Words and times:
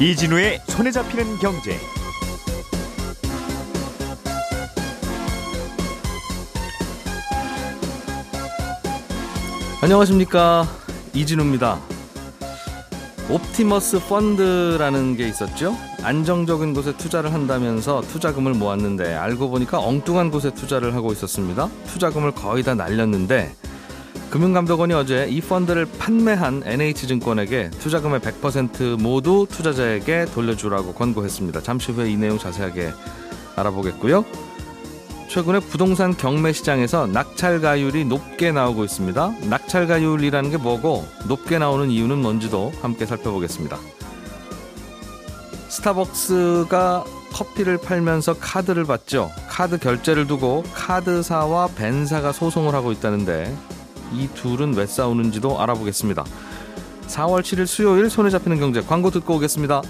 이진우의 0.00 0.60
손에 0.68 0.92
잡히는 0.92 1.38
경제. 1.38 1.76
안녕하십니까 9.82 10.68
이진우입니다. 11.14 11.80
옵티머스 13.28 14.06
펀드라는 14.06 15.16
게 15.16 15.26
있었죠. 15.26 15.76
안정적인 16.04 16.74
곳에 16.74 16.96
투자를 16.96 17.32
한다면서 17.32 18.00
투자금을 18.02 18.54
모았는데 18.54 19.16
알고 19.16 19.50
보니까 19.50 19.80
엉뚱한 19.80 20.30
곳에 20.30 20.54
투자를 20.54 20.94
하고 20.94 21.12
있었습니다. 21.12 21.68
투자금을 21.88 22.36
거의 22.36 22.62
다 22.62 22.76
날렸는데 22.76 23.52
금융감독원이 24.30 24.92
어제 24.92 25.26
이 25.28 25.40
펀드를 25.40 25.86
판매한 25.86 26.62
NH증권에게 26.64 27.70
투자금의 27.70 28.20
100% 28.20 29.00
모두 29.00 29.46
투자자에게 29.50 30.26
돌려주라고 30.26 30.92
권고했습니다. 30.92 31.62
잠시 31.62 31.92
후에 31.92 32.10
이 32.10 32.16
내용 32.16 32.38
자세하게 32.38 32.92
알아보겠고요. 33.56 34.24
최근에 35.28 35.60
부동산 35.60 36.16
경매 36.16 36.52
시장에서 36.52 37.06
낙찰가율이 37.06 38.04
높게 38.04 38.52
나오고 38.52 38.84
있습니다. 38.84 39.34
낙찰가율이라는 39.48 40.50
게 40.50 40.56
뭐고 40.56 41.06
높게 41.26 41.58
나오는 41.58 41.90
이유는 41.90 42.18
뭔지도 42.18 42.72
함께 42.80 43.06
살펴보겠습니다. 43.06 43.78
스타벅스가 45.68 47.04
커피를 47.32 47.78
팔면서 47.78 48.34
카드를 48.38 48.84
받죠. 48.84 49.30
카드 49.48 49.78
결제를 49.78 50.26
두고 50.26 50.64
카드사와 50.74 51.68
벤사가 51.76 52.32
소송을 52.32 52.74
하고 52.74 52.90
있다는데 52.90 53.54
이 54.12 54.28
둘은 54.34 54.74
왜 54.74 54.86
싸우는지도 54.86 55.60
알아보겠습니다. 55.60 56.24
4월 57.08 57.40
7일 57.40 57.66
수요일 57.66 58.10
손에 58.10 58.30
잡히는 58.30 58.58
경제 58.58 58.80
광고 58.82 59.10
듣고 59.10 59.36
오겠습니다. 59.36 59.82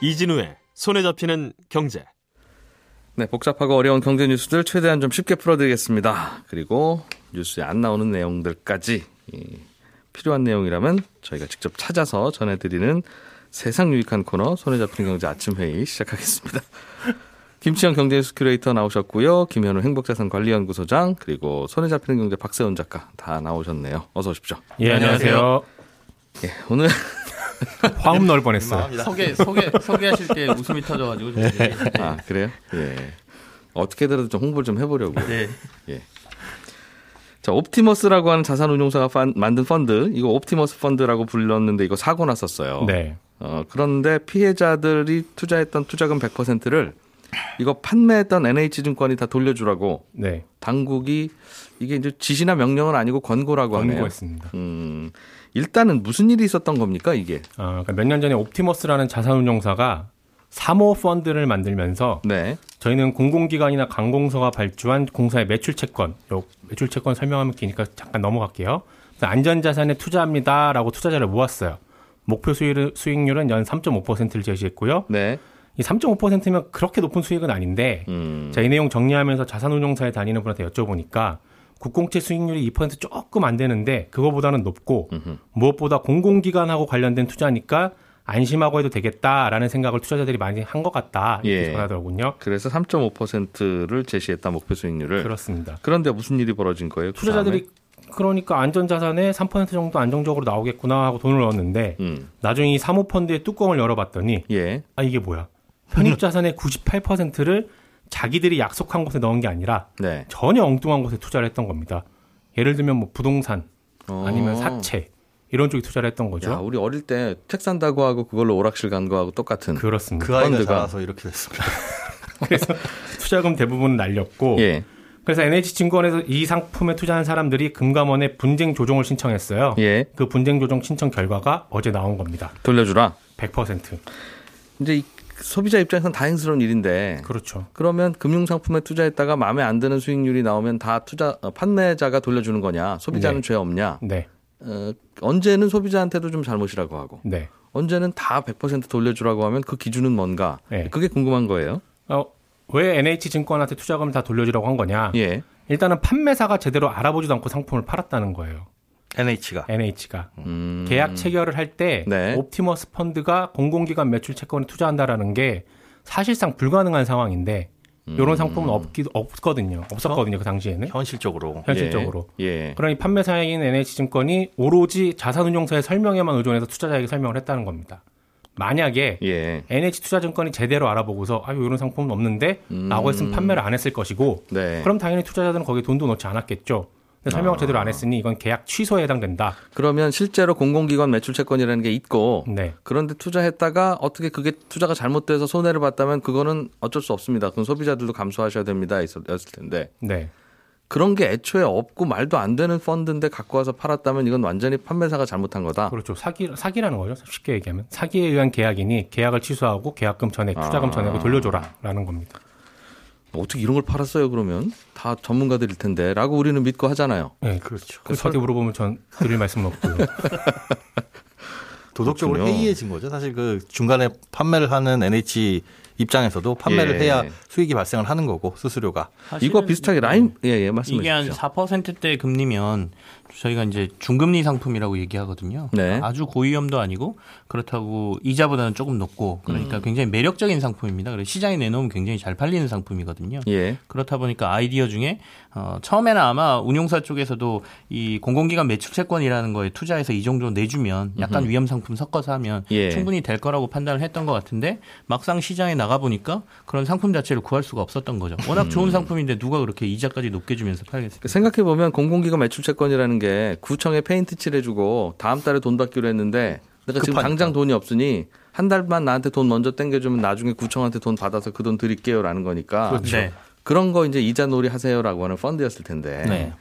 이진우의 0.00 0.56
손에 0.74 1.02
잡히는 1.02 1.54
경제. 1.70 2.04
네, 3.14 3.26
복잡하고 3.26 3.74
어려운 3.74 4.00
경제 4.00 4.26
뉴스들 4.26 4.64
최대한 4.64 5.00
좀 5.00 5.10
쉽게 5.10 5.34
풀어드리겠습니다. 5.34 6.44
그리고 6.48 7.02
뉴스에 7.32 7.62
안 7.62 7.80
나오는 7.80 8.10
내용들까지 8.10 9.04
이, 9.32 9.58
필요한 10.12 10.44
내용이라면 10.44 10.98
저희가 11.22 11.46
직접 11.46 11.72
찾아서 11.78 12.30
전해드리는 12.32 13.02
세상 13.54 13.92
유익한 13.92 14.24
코너 14.24 14.56
손에 14.56 14.78
잡히는 14.78 15.12
경제 15.12 15.28
아침 15.28 15.54
회의 15.54 15.86
시작하겠습니다. 15.86 16.60
김치형 17.60 17.94
경제뉴스 17.94 18.34
큐레이터 18.34 18.72
나오셨고요. 18.72 19.46
김현우 19.46 19.80
행복자산관리연구소장 19.80 21.14
그리고 21.20 21.68
손에 21.68 21.86
잡히는 21.86 22.18
경제 22.18 22.34
박세훈 22.34 22.74
작가 22.74 23.08
다 23.16 23.40
나오셨네요. 23.40 24.08
어서 24.12 24.30
오십시오. 24.30 24.56
예, 24.80 24.94
안녕하세요. 24.94 25.62
예, 26.42 26.50
오늘 26.68 26.88
화음 27.98 28.26
넣을 28.26 28.42
뻔했어요. 28.42 28.90
소개 29.04 29.32
소개 29.36 29.70
소개하실 29.80 30.26
때 30.34 30.48
웃음이 30.48 30.82
터져가지고 30.82 31.34
좀 31.34 31.42
네. 31.42 31.76
아 32.00 32.16
그래요? 32.26 32.50
예. 32.74 33.12
어떻게든 33.72 34.30
좀 34.30 34.40
홍보를 34.40 34.64
좀 34.64 34.80
해보려고. 34.80 35.14
네. 35.28 35.48
예. 35.90 36.02
자, 37.40 37.52
옵티머스라고 37.52 38.30
하는 38.30 38.42
자산운용사가 38.42 39.08
판, 39.08 39.32
만든 39.36 39.64
펀드, 39.64 40.10
이거 40.14 40.28
옵티머스 40.28 40.78
펀드라고 40.80 41.26
불렀는데 41.26 41.84
이거 41.84 41.94
사고 41.94 42.24
났었어요. 42.24 42.84
네. 42.86 43.16
어, 43.44 43.64
그런데 43.68 44.18
피해자들이 44.18 45.24
투자했던 45.36 45.84
투자금 45.84 46.18
100%를 46.18 46.92
이거 47.58 47.74
판매했던 47.74 48.46
NH증권이 48.46 49.16
다 49.16 49.26
돌려주라고 49.26 50.04
네. 50.12 50.44
당국이 50.60 51.30
이게 51.80 51.96
이제 51.96 52.12
지시나 52.18 52.54
명령은 52.54 52.94
아니고 52.94 53.20
권고라고 53.20 53.76
하네요. 53.78 53.90
권고했습니다. 53.92 54.50
음, 54.54 55.10
일단은 55.52 56.02
무슨 56.02 56.30
일이 56.30 56.44
있었던 56.44 56.78
겁니까 56.78 57.12
이게? 57.14 57.42
아, 57.56 57.82
그러니까 57.82 57.92
몇 57.92 58.04
년 58.06 58.20
전에 58.20 58.34
옵티머스라는 58.34 59.08
자산운용사가 59.08 60.06
사모 60.50 60.94
펀드를 60.94 61.46
만들면서 61.46 62.22
네. 62.24 62.56
저희는 62.78 63.12
공공기관이나 63.14 63.88
강공서가 63.88 64.52
발주한 64.52 65.06
공사의 65.06 65.46
매출 65.46 65.74
채권, 65.74 66.14
요 66.32 66.44
매출 66.68 66.88
채권 66.88 67.14
설명하면 67.16 67.54
기니까 67.54 67.84
잠깐 67.96 68.22
넘어갈게요. 68.22 68.82
안전자산에 69.20 69.94
투자합니다라고 69.94 70.90
투자자를 70.92 71.26
모았어요. 71.26 71.78
목표 72.24 72.52
수익, 72.54 72.76
수익률은 72.94 73.50
연 73.50 73.62
3.5%를 73.64 74.42
제시했고요. 74.42 75.04
네. 75.08 75.38
이 75.76 75.82
3.5%면 75.82 76.66
그렇게 76.70 77.00
높은 77.00 77.20
수익은 77.22 77.50
아닌데 77.50 78.04
음. 78.08 78.50
자, 78.54 78.60
이 78.60 78.68
내용 78.68 78.88
정리하면서 78.88 79.44
자산운용사에 79.46 80.12
다니는 80.12 80.42
분한테 80.42 80.64
여쭤보니까 80.68 81.38
국공채 81.80 82.20
수익률이 82.20 82.70
2% 82.70 83.00
조금 83.00 83.44
안 83.44 83.56
되는데 83.56 84.06
그거보다는 84.10 84.62
높고 84.62 85.10
음흠. 85.12 85.36
무엇보다 85.52 85.98
공공기관하고 85.98 86.86
관련된 86.86 87.26
투자니까 87.26 87.92
안심하고 88.26 88.78
해도 88.78 88.88
되겠다라는 88.88 89.68
생각을 89.68 90.00
투자자들이 90.00 90.38
많이 90.38 90.62
한 90.62 90.82
것 90.82 90.92
같다 90.92 91.40
이렇게 91.42 91.68
예. 91.68 91.72
전하더군요. 91.72 92.34
그래서 92.38 92.70
3.5%를 92.70 94.04
제시했다 94.04 94.50
목표 94.50 94.74
수익률을. 94.74 95.22
그렇습니다. 95.22 95.76
그런데 95.82 96.10
무슨 96.10 96.38
일이 96.40 96.52
벌어진 96.54 96.88
거예요? 96.88 97.12
그 97.12 97.18
투자자들이 97.18 97.62
그 97.66 97.72
러니까 98.16 98.60
안전자산에 98.60 99.30
3% 99.32 99.70
정도 99.70 99.98
안정적으로 99.98 100.44
나오겠구나 100.44 101.04
하고 101.06 101.18
돈을 101.18 101.40
넣었는데? 101.40 101.96
음. 102.00 102.28
나중에 102.40 102.72
이 102.74 102.78
사모펀드의 102.78 103.42
뚜껑을 103.44 103.78
열어봤더니 103.78 104.44
예. 104.50 104.82
아 104.96 105.02
이게 105.02 105.18
뭐야? 105.18 105.48
편입자산의 105.92 106.54
98%를 106.54 107.68
자기들이 108.10 108.58
약속한 108.58 109.04
곳에 109.04 109.18
넣은 109.18 109.40
게 109.40 109.48
아니라 109.48 109.86
네. 109.98 110.24
전혀 110.28 110.62
엉뚱한 110.64 111.02
곳에 111.02 111.16
투자를 111.16 111.46
했던 111.46 111.66
겁니다. 111.66 112.04
예를 112.58 112.76
들면 112.76 112.96
뭐 112.96 113.10
부동산 113.12 113.64
어. 114.08 114.24
아니면 114.26 114.56
사채 114.56 115.08
이런 115.50 115.70
쪽에 115.70 115.82
투자를 115.82 116.08
했던 116.10 116.30
거죠. 116.30 116.50
야, 116.52 116.56
우리 116.56 116.76
어릴 116.78 117.02
때 117.02 117.34
책 117.48 117.60
산다고 117.62 118.04
하고 118.04 118.26
그걸로 118.26 118.56
오락실 118.56 118.90
간 118.90 119.08
거하고 119.08 119.30
똑같은. 119.30 119.74
그렇습니다. 119.76 120.26
그 120.26 120.36
아이가 120.36 120.58
펀드가- 120.58 120.66
자라서 120.66 121.00
이렇게 121.00 121.22
됐습니다. 121.22 121.64
그래서 122.44 122.74
투자금 123.20 123.56
대부분 123.56 123.96
날렸고 123.96 124.56
예. 124.60 124.84
그래서 125.24 125.42
NH증권에서 125.42 126.22
이 126.26 126.44
상품에 126.46 126.96
투자한 126.96 127.24
사람들이 127.24 127.72
금감원에 127.72 128.36
분쟁 128.36 128.74
조정을 128.74 129.04
신청했어요. 129.04 129.74
예. 129.78 130.04
그 130.14 130.28
분쟁 130.28 130.60
조정 130.60 130.82
신청 130.82 131.10
결과가 131.10 131.66
어제 131.70 131.90
나온 131.90 132.16
겁니다. 132.16 132.50
돌려주라. 132.62 133.14
100%. 133.38 133.98
이제 134.80 134.96
이 134.96 135.04
소비자 135.36 135.78
입장에서는 135.78 136.12
다행스러운 136.12 136.60
일인데 136.60 137.20
그렇죠. 137.24 137.66
그러면 137.72 138.12
금융 138.12 138.46
상품에 138.46 138.80
투자했다가 138.80 139.36
마음에 139.36 139.62
안 139.62 139.80
드는 139.80 139.98
수익률이 139.98 140.42
나오면 140.42 140.78
다 140.78 141.00
투자 141.00 141.36
어, 141.40 141.50
판매자가 141.50 142.20
돌려주는 142.20 142.60
거냐? 142.60 142.98
소비자는 143.00 143.40
네. 143.40 143.46
죄 143.48 143.54
없냐? 143.54 143.98
네. 144.02 144.28
어, 144.60 144.92
언제는 145.20 145.68
소비자한테도 145.68 146.30
좀 146.30 146.42
잘못이라고 146.42 146.96
하고 146.96 147.20
네. 147.24 147.48
언제는 147.72 148.12
다 148.14 148.42
100% 148.42 148.88
돌려주라고 148.88 149.44
하면 149.46 149.62
그 149.62 149.76
기준은 149.76 150.12
뭔가? 150.12 150.58
네. 150.68 150.88
그게 150.90 151.08
궁금한 151.08 151.46
거예요. 151.48 151.80
어, 152.08 152.26
왜 152.72 152.98
NH증권한테 152.98 153.74
투자금을 153.74 154.12
다 154.12 154.22
돌려주라고 154.22 154.66
한 154.66 154.76
거냐? 154.76 155.12
예. 155.16 155.42
일단은 155.68 156.00
판매사가 156.00 156.58
제대로 156.58 156.90
알아보지도 156.90 157.34
않고 157.34 157.48
상품을 157.48 157.84
팔았다는 157.84 158.32
거예요. 158.32 158.66
NH가 159.16 159.66
NH가. 159.68 160.30
음. 160.38 160.84
계약 160.88 161.14
체결을 161.14 161.56
할때 161.56 162.04
네. 162.06 162.34
옵티머스 162.34 162.90
펀드가 162.90 163.52
공공기관 163.52 164.10
매출 164.10 164.34
채권에 164.34 164.66
투자한다라는 164.66 165.34
게 165.34 165.64
사실상 166.02 166.56
불가능한 166.56 167.04
상황인데 167.04 167.70
음. 168.08 168.16
이런 168.18 168.36
상품은 168.36 168.68
없기 168.68 169.04
없거든요. 169.14 169.82
없었거든요 169.92 170.38
그 170.38 170.44
당시에는 170.44 170.88
현실적으로 170.88 171.62
현실적으로. 171.64 172.28
예. 172.40 172.44
예. 172.44 172.74
그러니 172.76 172.98
판매사인 172.98 173.62
NH증권이 173.62 174.52
오로지 174.56 175.14
자산운용사의 175.14 175.82
설명에만 175.82 176.36
의존해서 176.36 176.66
투자자에게 176.66 177.06
설명을 177.06 177.36
했다는 177.36 177.64
겁니다. 177.64 178.02
만약에 178.56 179.18
예. 179.22 179.64
NH투자증권이 179.68 180.52
제대로 180.52 180.88
알아보고서 180.88 181.42
아유 181.44 181.64
이런 181.64 181.76
상품은 181.76 182.10
없는데 182.10 182.60
라고 182.88 183.08
했으면 183.10 183.32
판매를 183.32 183.62
안 183.62 183.74
했을 183.74 183.92
것이고 183.92 184.44
네. 184.50 184.80
그럼 184.82 184.98
당연히 184.98 185.22
투자자들은 185.24 185.64
거기에 185.64 185.82
돈도 185.82 186.06
넣지 186.06 186.26
않았겠죠. 186.26 186.88
설명을 187.30 187.56
제대로 187.58 187.78
안 187.78 187.88
했으니 187.88 188.18
이건 188.18 188.36
계약 188.38 188.66
취소에 188.66 189.02
해당된다. 189.04 189.56
그러면 189.72 190.10
실제로 190.10 190.54
공공기관 190.54 191.10
매출 191.10 191.32
채권이라는 191.32 191.82
게 191.82 191.90
있고 191.92 192.44
네. 192.46 192.74
그런데 192.82 193.14
투자했다가 193.14 193.96
어떻게 194.02 194.28
그게 194.28 194.52
투자가 194.68 194.92
잘못돼서 194.92 195.46
손해를 195.46 195.80
봤다면 195.80 196.20
그거는 196.20 196.68
어쩔 196.80 197.00
수 197.00 197.14
없습니다. 197.14 197.48
그건 197.48 197.64
소비자들도 197.64 198.12
감수하셔야 198.12 198.64
됩니다. 198.64 199.00
있었- 199.00 199.26
였을 199.28 199.50
텐데 199.52 199.90
네. 200.00 200.28
그런 200.94 201.16
게 201.16 201.28
애초에 201.28 201.64
없고 201.64 202.04
말도 202.04 202.38
안 202.38 202.54
되는 202.54 202.78
펀드인데 202.78 203.28
갖고 203.28 203.58
와서 203.58 203.72
팔았다면 203.72 204.28
이건 204.28 204.44
완전히 204.44 204.76
판매사가 204.76 205.26
잘못한 205.26 205.64
거다. 205.64 205.90
그렇죠. 205.90 206.14
사기 206.14 206.48
사기라는 206.54 206.98
거죠. 206.98 207.20
쉽게 207.28 207.54
얘기하면 207.54 207.86
사기에 207.88 208.28
의한 208.28 208.52
계약이니 208.52 209.10
계약을 209.10 209.40
취소하고 209.40 209.94
계약금 209.94 210.30
전액, 210.30 210.54
투자금 210.54 210.90
아. 210.90 210.92
전액을 210.92 211.18
돌려줘라라는 211.18 212.04
겁니다. 212.04 212.38
어떻게 213.32 213.60
이런 213.60 213.74
걸 213.74 213.82
팔았어요? 213.82 214.30
그러면 214.30 214.70
다 214.92 215.16
전문가들일 215.20 215.74
텐데라고 215.74 216.36
우리는 216.36 216.62
믿고 216.62 216.86
하잖아요. 216.90 217.32
네, 217.40 217.58
그렇죠. 217.58 218.00
그 218.04 218.14
저한테 218.14 218.38
물어보면 218.38 218.72
전 218.72 218.98
드릴 219.18 219.36
말씀은 219.36 219.66
없고요. 219.66 219.96
도덕적으로 221.92 222.38
그렇군요. 222.38 222.56
해이해진 222.56 222.88
거죠. 222.88 223.10
사실 223.10 223.32
그 223.32 223.58
중간에 223.66 224.10
판매를 224.30 224.70
하는 224.70 225.02
NH 225.02 225.60
입장에서도 225.98 226.54
판매를 226.56 226.96
예. 226.96 227.04
해야 227.04 227.24
수익이 227.48 227.74
발생을 227.74 228.08
하는 228.08 228.26
거고 228.26 228.54
수수료가 228.56 229.08
이거 229.40 229.60
네. 229.60 229.66
비슷하게 229.66 230.00
라인 230.00 230.34
예예 230.44 230.70
말씀해 230.70 230.98
이게 230.98 231.10
한 231.10 231.24
주시죠. 231.24 231.40
4%대 231.40 232.16
금리면 232.16 232.90
저희가 233.32 233.64
이제 233.64 233.88
중금리 233.98 234.42
상품이라고 234.42 234.98
얘기하거든요. 234.98 235.70
네. 235.72 236.00
아주 236.02 236.26
고위험도 236.26 236.78
아니고 236.80 237.18
그렇다고 237.48 238.18
이자보다는 238.22 238.74
조금 238.74 238.98
높고 238.98 239.40
음. 239.42 239.44
그러니까 239.44 239.80
굉장히 239.80 240.10
매력적인 240.10 240.60
상품입니다. 240.60 241.10
그래서 241.10 241.28
시장에 241.28 241.56
내놓으면 241.56 241.88
굉장히 241.88 242.18
잘 242.18 242.34
팔리는 242.34 242.66
상품이거든요. 242.68 243.40
예. 243.48 243.78
그렇다 243.86 244.18
보니까 244.18 244.52
아이디어 244.52 244.88
중에 244.88 245.20
어, 245.54 245.78
처음에는 245.82 246.20
아마 246.20 246.60
운용사 246.60 247.00
쪽에서도 247.00 247.62
이 247.88 248.18
공공기관 248.20 248.66
매출 248.66 248.92
채권이라는 248.92 249.52
거에 249.52 249.70
투자해서 249.70 250.12
이 250.12 250.22
정도 250.22 250.50
내주면 250.50 251.12
약간 251.20 251.48
위험 251.48 251.66
상품 251.66 251.94
섞어서 251.94 252.32
하면 252.32 252.64
예. 252.70 252.90
충분히 252.90 253.20
될 253.20 253.38
거라고 253.38 253.68
판단을 253.68 254.00
했던 254.00 254.26
것 254.26 254.32
같은데 254.32 254.80
막상 255.06 255.40
시장에 255.40 255.74
나가 255.74 255.98
보니까 255.98 256.42
그런 256.66 256.84
상품 256.84 257.12
자체를 257.12 257.42
구할 257.42 257.62
수가 257.62 257.82
없었던 257.82 258.18
거죠. 258.18 258.36
워낙 258.48 258.62
음. 258.62 258.70
좋은 258.70 258.90
상품인데 258.90 259.38
누가 259.38 259.60
그렇게 259.60 259.86
이자까지 259.86 260.30
높게 260.30 260.56
주면서 260.56 260.84
팔겠습니까? 260.90 261.28
생각해 261.28 261.62
보면 261.62 261.92
공공기관 261.92 262.40
매출 262.40 262.64
채권이라는 262.64 263.13
게 263.18 263.56
구청에 263.60 264.00
페인트 264.00 264.36
칠해주고 264.36 265.14
다음 265.18 265.40
달에 265.42 265.60
돈 265.60 265.76
받기로 265.76 266.08
했는데 266.08 266.60
내가 266.86 267.00
지금 267.00 267.14
급하니까. 267.14 267.22
당장 267.28 267.52
돈이 267.52 267.72
없으니 267.72 268.26
한 268.52 268.68
달만 268.68 269.04
나한테 269.04 269.30
돈 269.30 269.48
먼저 269.48 269.72
땡겨주면 269.72 270.20
나중에 270.20 270.52
구청한테 270.52 270.98
돈 270.98 271.14
받아서 271.16 271.50
그 271.50 271.62
돈 271.62 271.76
드릴게요라는 271.78 272.44
거니까 272.44 273.00
네. 273.04 273.32
그런 273.62 273.92
거 273.92 274.04
이제 274.06 274.20
이자 274.20 274.46
놀이 274.46 274.68
하세요라고 274.68 275.24
하는 275.24 275.36
펀드였을 275.36 275.82
텐데 275.84 276.24
네. 276.28 276.52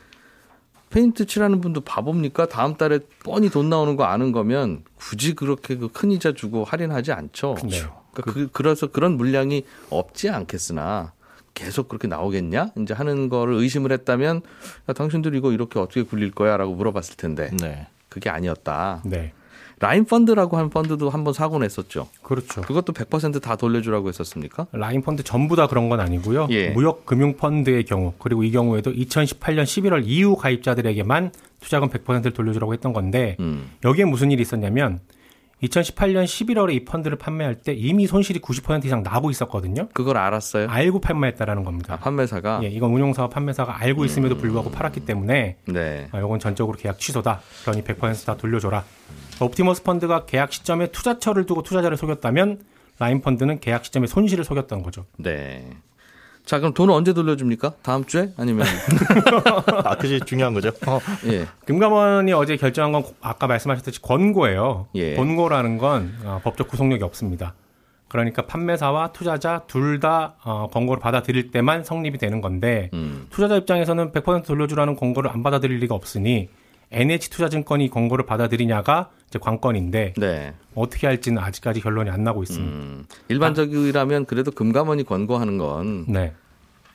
페인트 0.90 1.26
칠하는 1.26 1.60
분도 1.60 1.82
바보입니까? 1.82 2.48
다음 2.48 2.76
달에 2.76 3.00
뻔히 3.24 3.50
돈 3.50 3.68
나오는 3.70 3.96
거 3.96 4.04
아는 4.06 4.32
거면 4.32 4.84
굳이 4.96 5.34
그렇게 5.34 5.76
그 5.76 5.90
큰 5.90 6.12
이자 6.12 6.34
주고 6.34 6.64
할인하지 6.64 7.12
않죠. 7.12 7.56
네. 7.64 7.82
그러니까 8.14 8.32
그, 8.34 8.48
그래서 8.52 8.88
그런 8.88 9.18
물량이 9.18 9.64
없지 9.90 10.30
않겠으나 10.30 11.14
계속 11.54 11.88
그렇게 11.88 12.08
나오겠냐? 12.08 12.72
이제 12.80 12.94
하는 12.94 13.30
거를 13.30 13.56
의심을 13.56 13.92
했다면 13.92 14.42
야, 14.90 14.94
당신들 14.94 15.36
이거 15.36 15.52
이렇게 15.52 15.80
어떻게 15.80 16.04
굴릴 16.04 16.32
거야라고 16.32 16.74
물어봤을 16.76 17.16
텐데 17.18 17.52
네. 17.62 17.88
그게 18.10 18.30
아니었다. 18.30 19.02
네. 19.06 19.34
라인 19.80 20.06
펀드라고 20.06 20.56
하는 20.56 20.70
펀드도 20.70 21.10
한 21.10 21.24
번 21.26 21.34
사고 21.34 21.60
냈었죠. 21.60 22.08
그렇죠. 22.22 22.62
그것도 22.62 22.94
100%다 22.94 23.56
돌려주라고 23.58 24.08
했었습니까? 24.08 24.68
라인 24.72 25.02
펀드 25.02 25.24
전부 25.24 25.56
다 25.58 25.68
그런 25.68 25.90
건 25.90 26.00
아니고요. 26.00 26.48
예. 26.52 26.70
무역 26.70 27.06
금융 27.06 27.36
펀드의 27.36 27.84
경우 27.84 28.14
그리고 28.18 28.44
이 28.44 28.52
경우에도 28.52 28.92
2018년 28.94 29.64
11월 29.64 30.04
이후 30.06 30.36
가입자들에게만 30.38 31.32
투자금 31.60 31.90
100%를 31.90 32.32
돌려주라고 32.32 32.74
했던 32.74 32.94
건데 32.94 33.36
음. 33.42 33.72
여기에 33.84 34.06
무슨 34.06 34.32
일이 34.32 34.42
있었냐면 34.42 35.00
2018년 35.64 36.26
11월에 36.26 36.74
이 36.74 36.86
펀드를 36.86 37.18
판매할 37.18 37.56
때 37.56 37.74
이미 37.74 38.06
손실이 38.08 38.40
90% 38.40 38.86
이상 38.86 39.04
나고 39.04 39.32
있었거든요. 39.32 39.88
그걸 39.94 40.18
알았어요. 40.18 40.68
알고 40.70 41.00
판매했다라는 41.00 41.62
아, 41.62 41.66
겁니다. 41.66 41.98
판매사가 41.98 42.62
예, 42.64 42.68
이건 42.68 42.92
운용사와 42.92 43.30
판매사가 43.30 43.82
알고 43.82 44.06
있음에도 44.06 44.38
불구하고 44.38 44.72
팔았기 44.72 45.02
때문에 45.02 45.58
네. 45.66 46.08
아, 46.12 46.20
이건 46.20 46.40
전적으로 46.40 46.78
계약 46.78 47.00
취소다. 47.00 47.42
그러니 47.64 47.84
100%다 47.84 48.36
돌려줘라. 48.36 48.84
옵티머스 49.42 49.84
펀드가 49.84 50.26
계약 50.26 50.52
시점에 50.54 50.88
투자처를 50.88 51.46
두고 51.46 51.64
투자자를 51.64 51.98
속였다면 51.98 52.60
라인 53.00 53.22
펀드는 53.22 53.60
계약 53.60 53.86
시점에 53.86 54.08
손실을 54.08 54.44
속였던 54.44 54.84
거죠. 54.84 55.06
네. 55.18 55.66
자, 56.46 56.60
그럼 56.60 56.74
돈을 56.74 56.94
언제 56.94 57.14
돌려줍니까? 57.14 57.76
다음 57.82 58.04
주에? 58.04 58.32
아니면 58.38 58.68
아, 59.86 59.96
그게 59.96 60.20
중요한 60.20 60.54
거죠. 60.54 60.72
어, 60.86 61.00
예. 61.28 61.48
금감원이 61.66 62.34
어제 62.34 62.58
결정한 62.58 62.92
건 62.92 63.04
아까 63.22 63.48
말씀하셨듯이 63.48 64.02
권고예요. 64.02 64.88
예. 64.96 65.16
권고라는 65.16 65.78
건 65.78 66.14
어, 66.24 66.42
법적 66.44 66.68
구속력이 66.68 67.04
없습니다. 67.04 67.54
그러니까 68.10 68.46
판매사와 68.46 69.12
투자자 69.14 69.64
둘다 69.68 70.36
어, 70.44 70.68
권고를 70.72 71.02
받아들일 71.02 71.50
때만 71.50 71.84
성립이 71.84 72.20
되는 72.20 72.42
건데 72.42 72.92
음. 72.94 73.26
투자자 73.32 73.56
입장에서는 73.56 74.12
100% 74.12 74.46
돌려주라는 74.46 74.98
권고를 74.98 75.32
안 75.32 75.42
받아들일 75.42 75.80
리가 75.80 75.96
없으니 75.96 76.50
NH투자증권이 76.92 77.90
권고를 77.90 78.26
받아들이냐가 78.28 79.10
관건인데 79.40 80.14
네. 80.18 80.54
어떻게 80.76 81.08
할지는 81.08 81.42
아직까지 81.42 81.82
결론이 81.82 82.10
안 82.10 82.24
나고 82.24 82.44
있습니다. 82.44 82.76
음. 82.76 83.06
일반적이라면 83.30 84.26
그래도 84.26 84.52
금감원이 84.52 85.04
권고하는 85.04 85.58
건 85.58 86.06
네, 86.08 86.34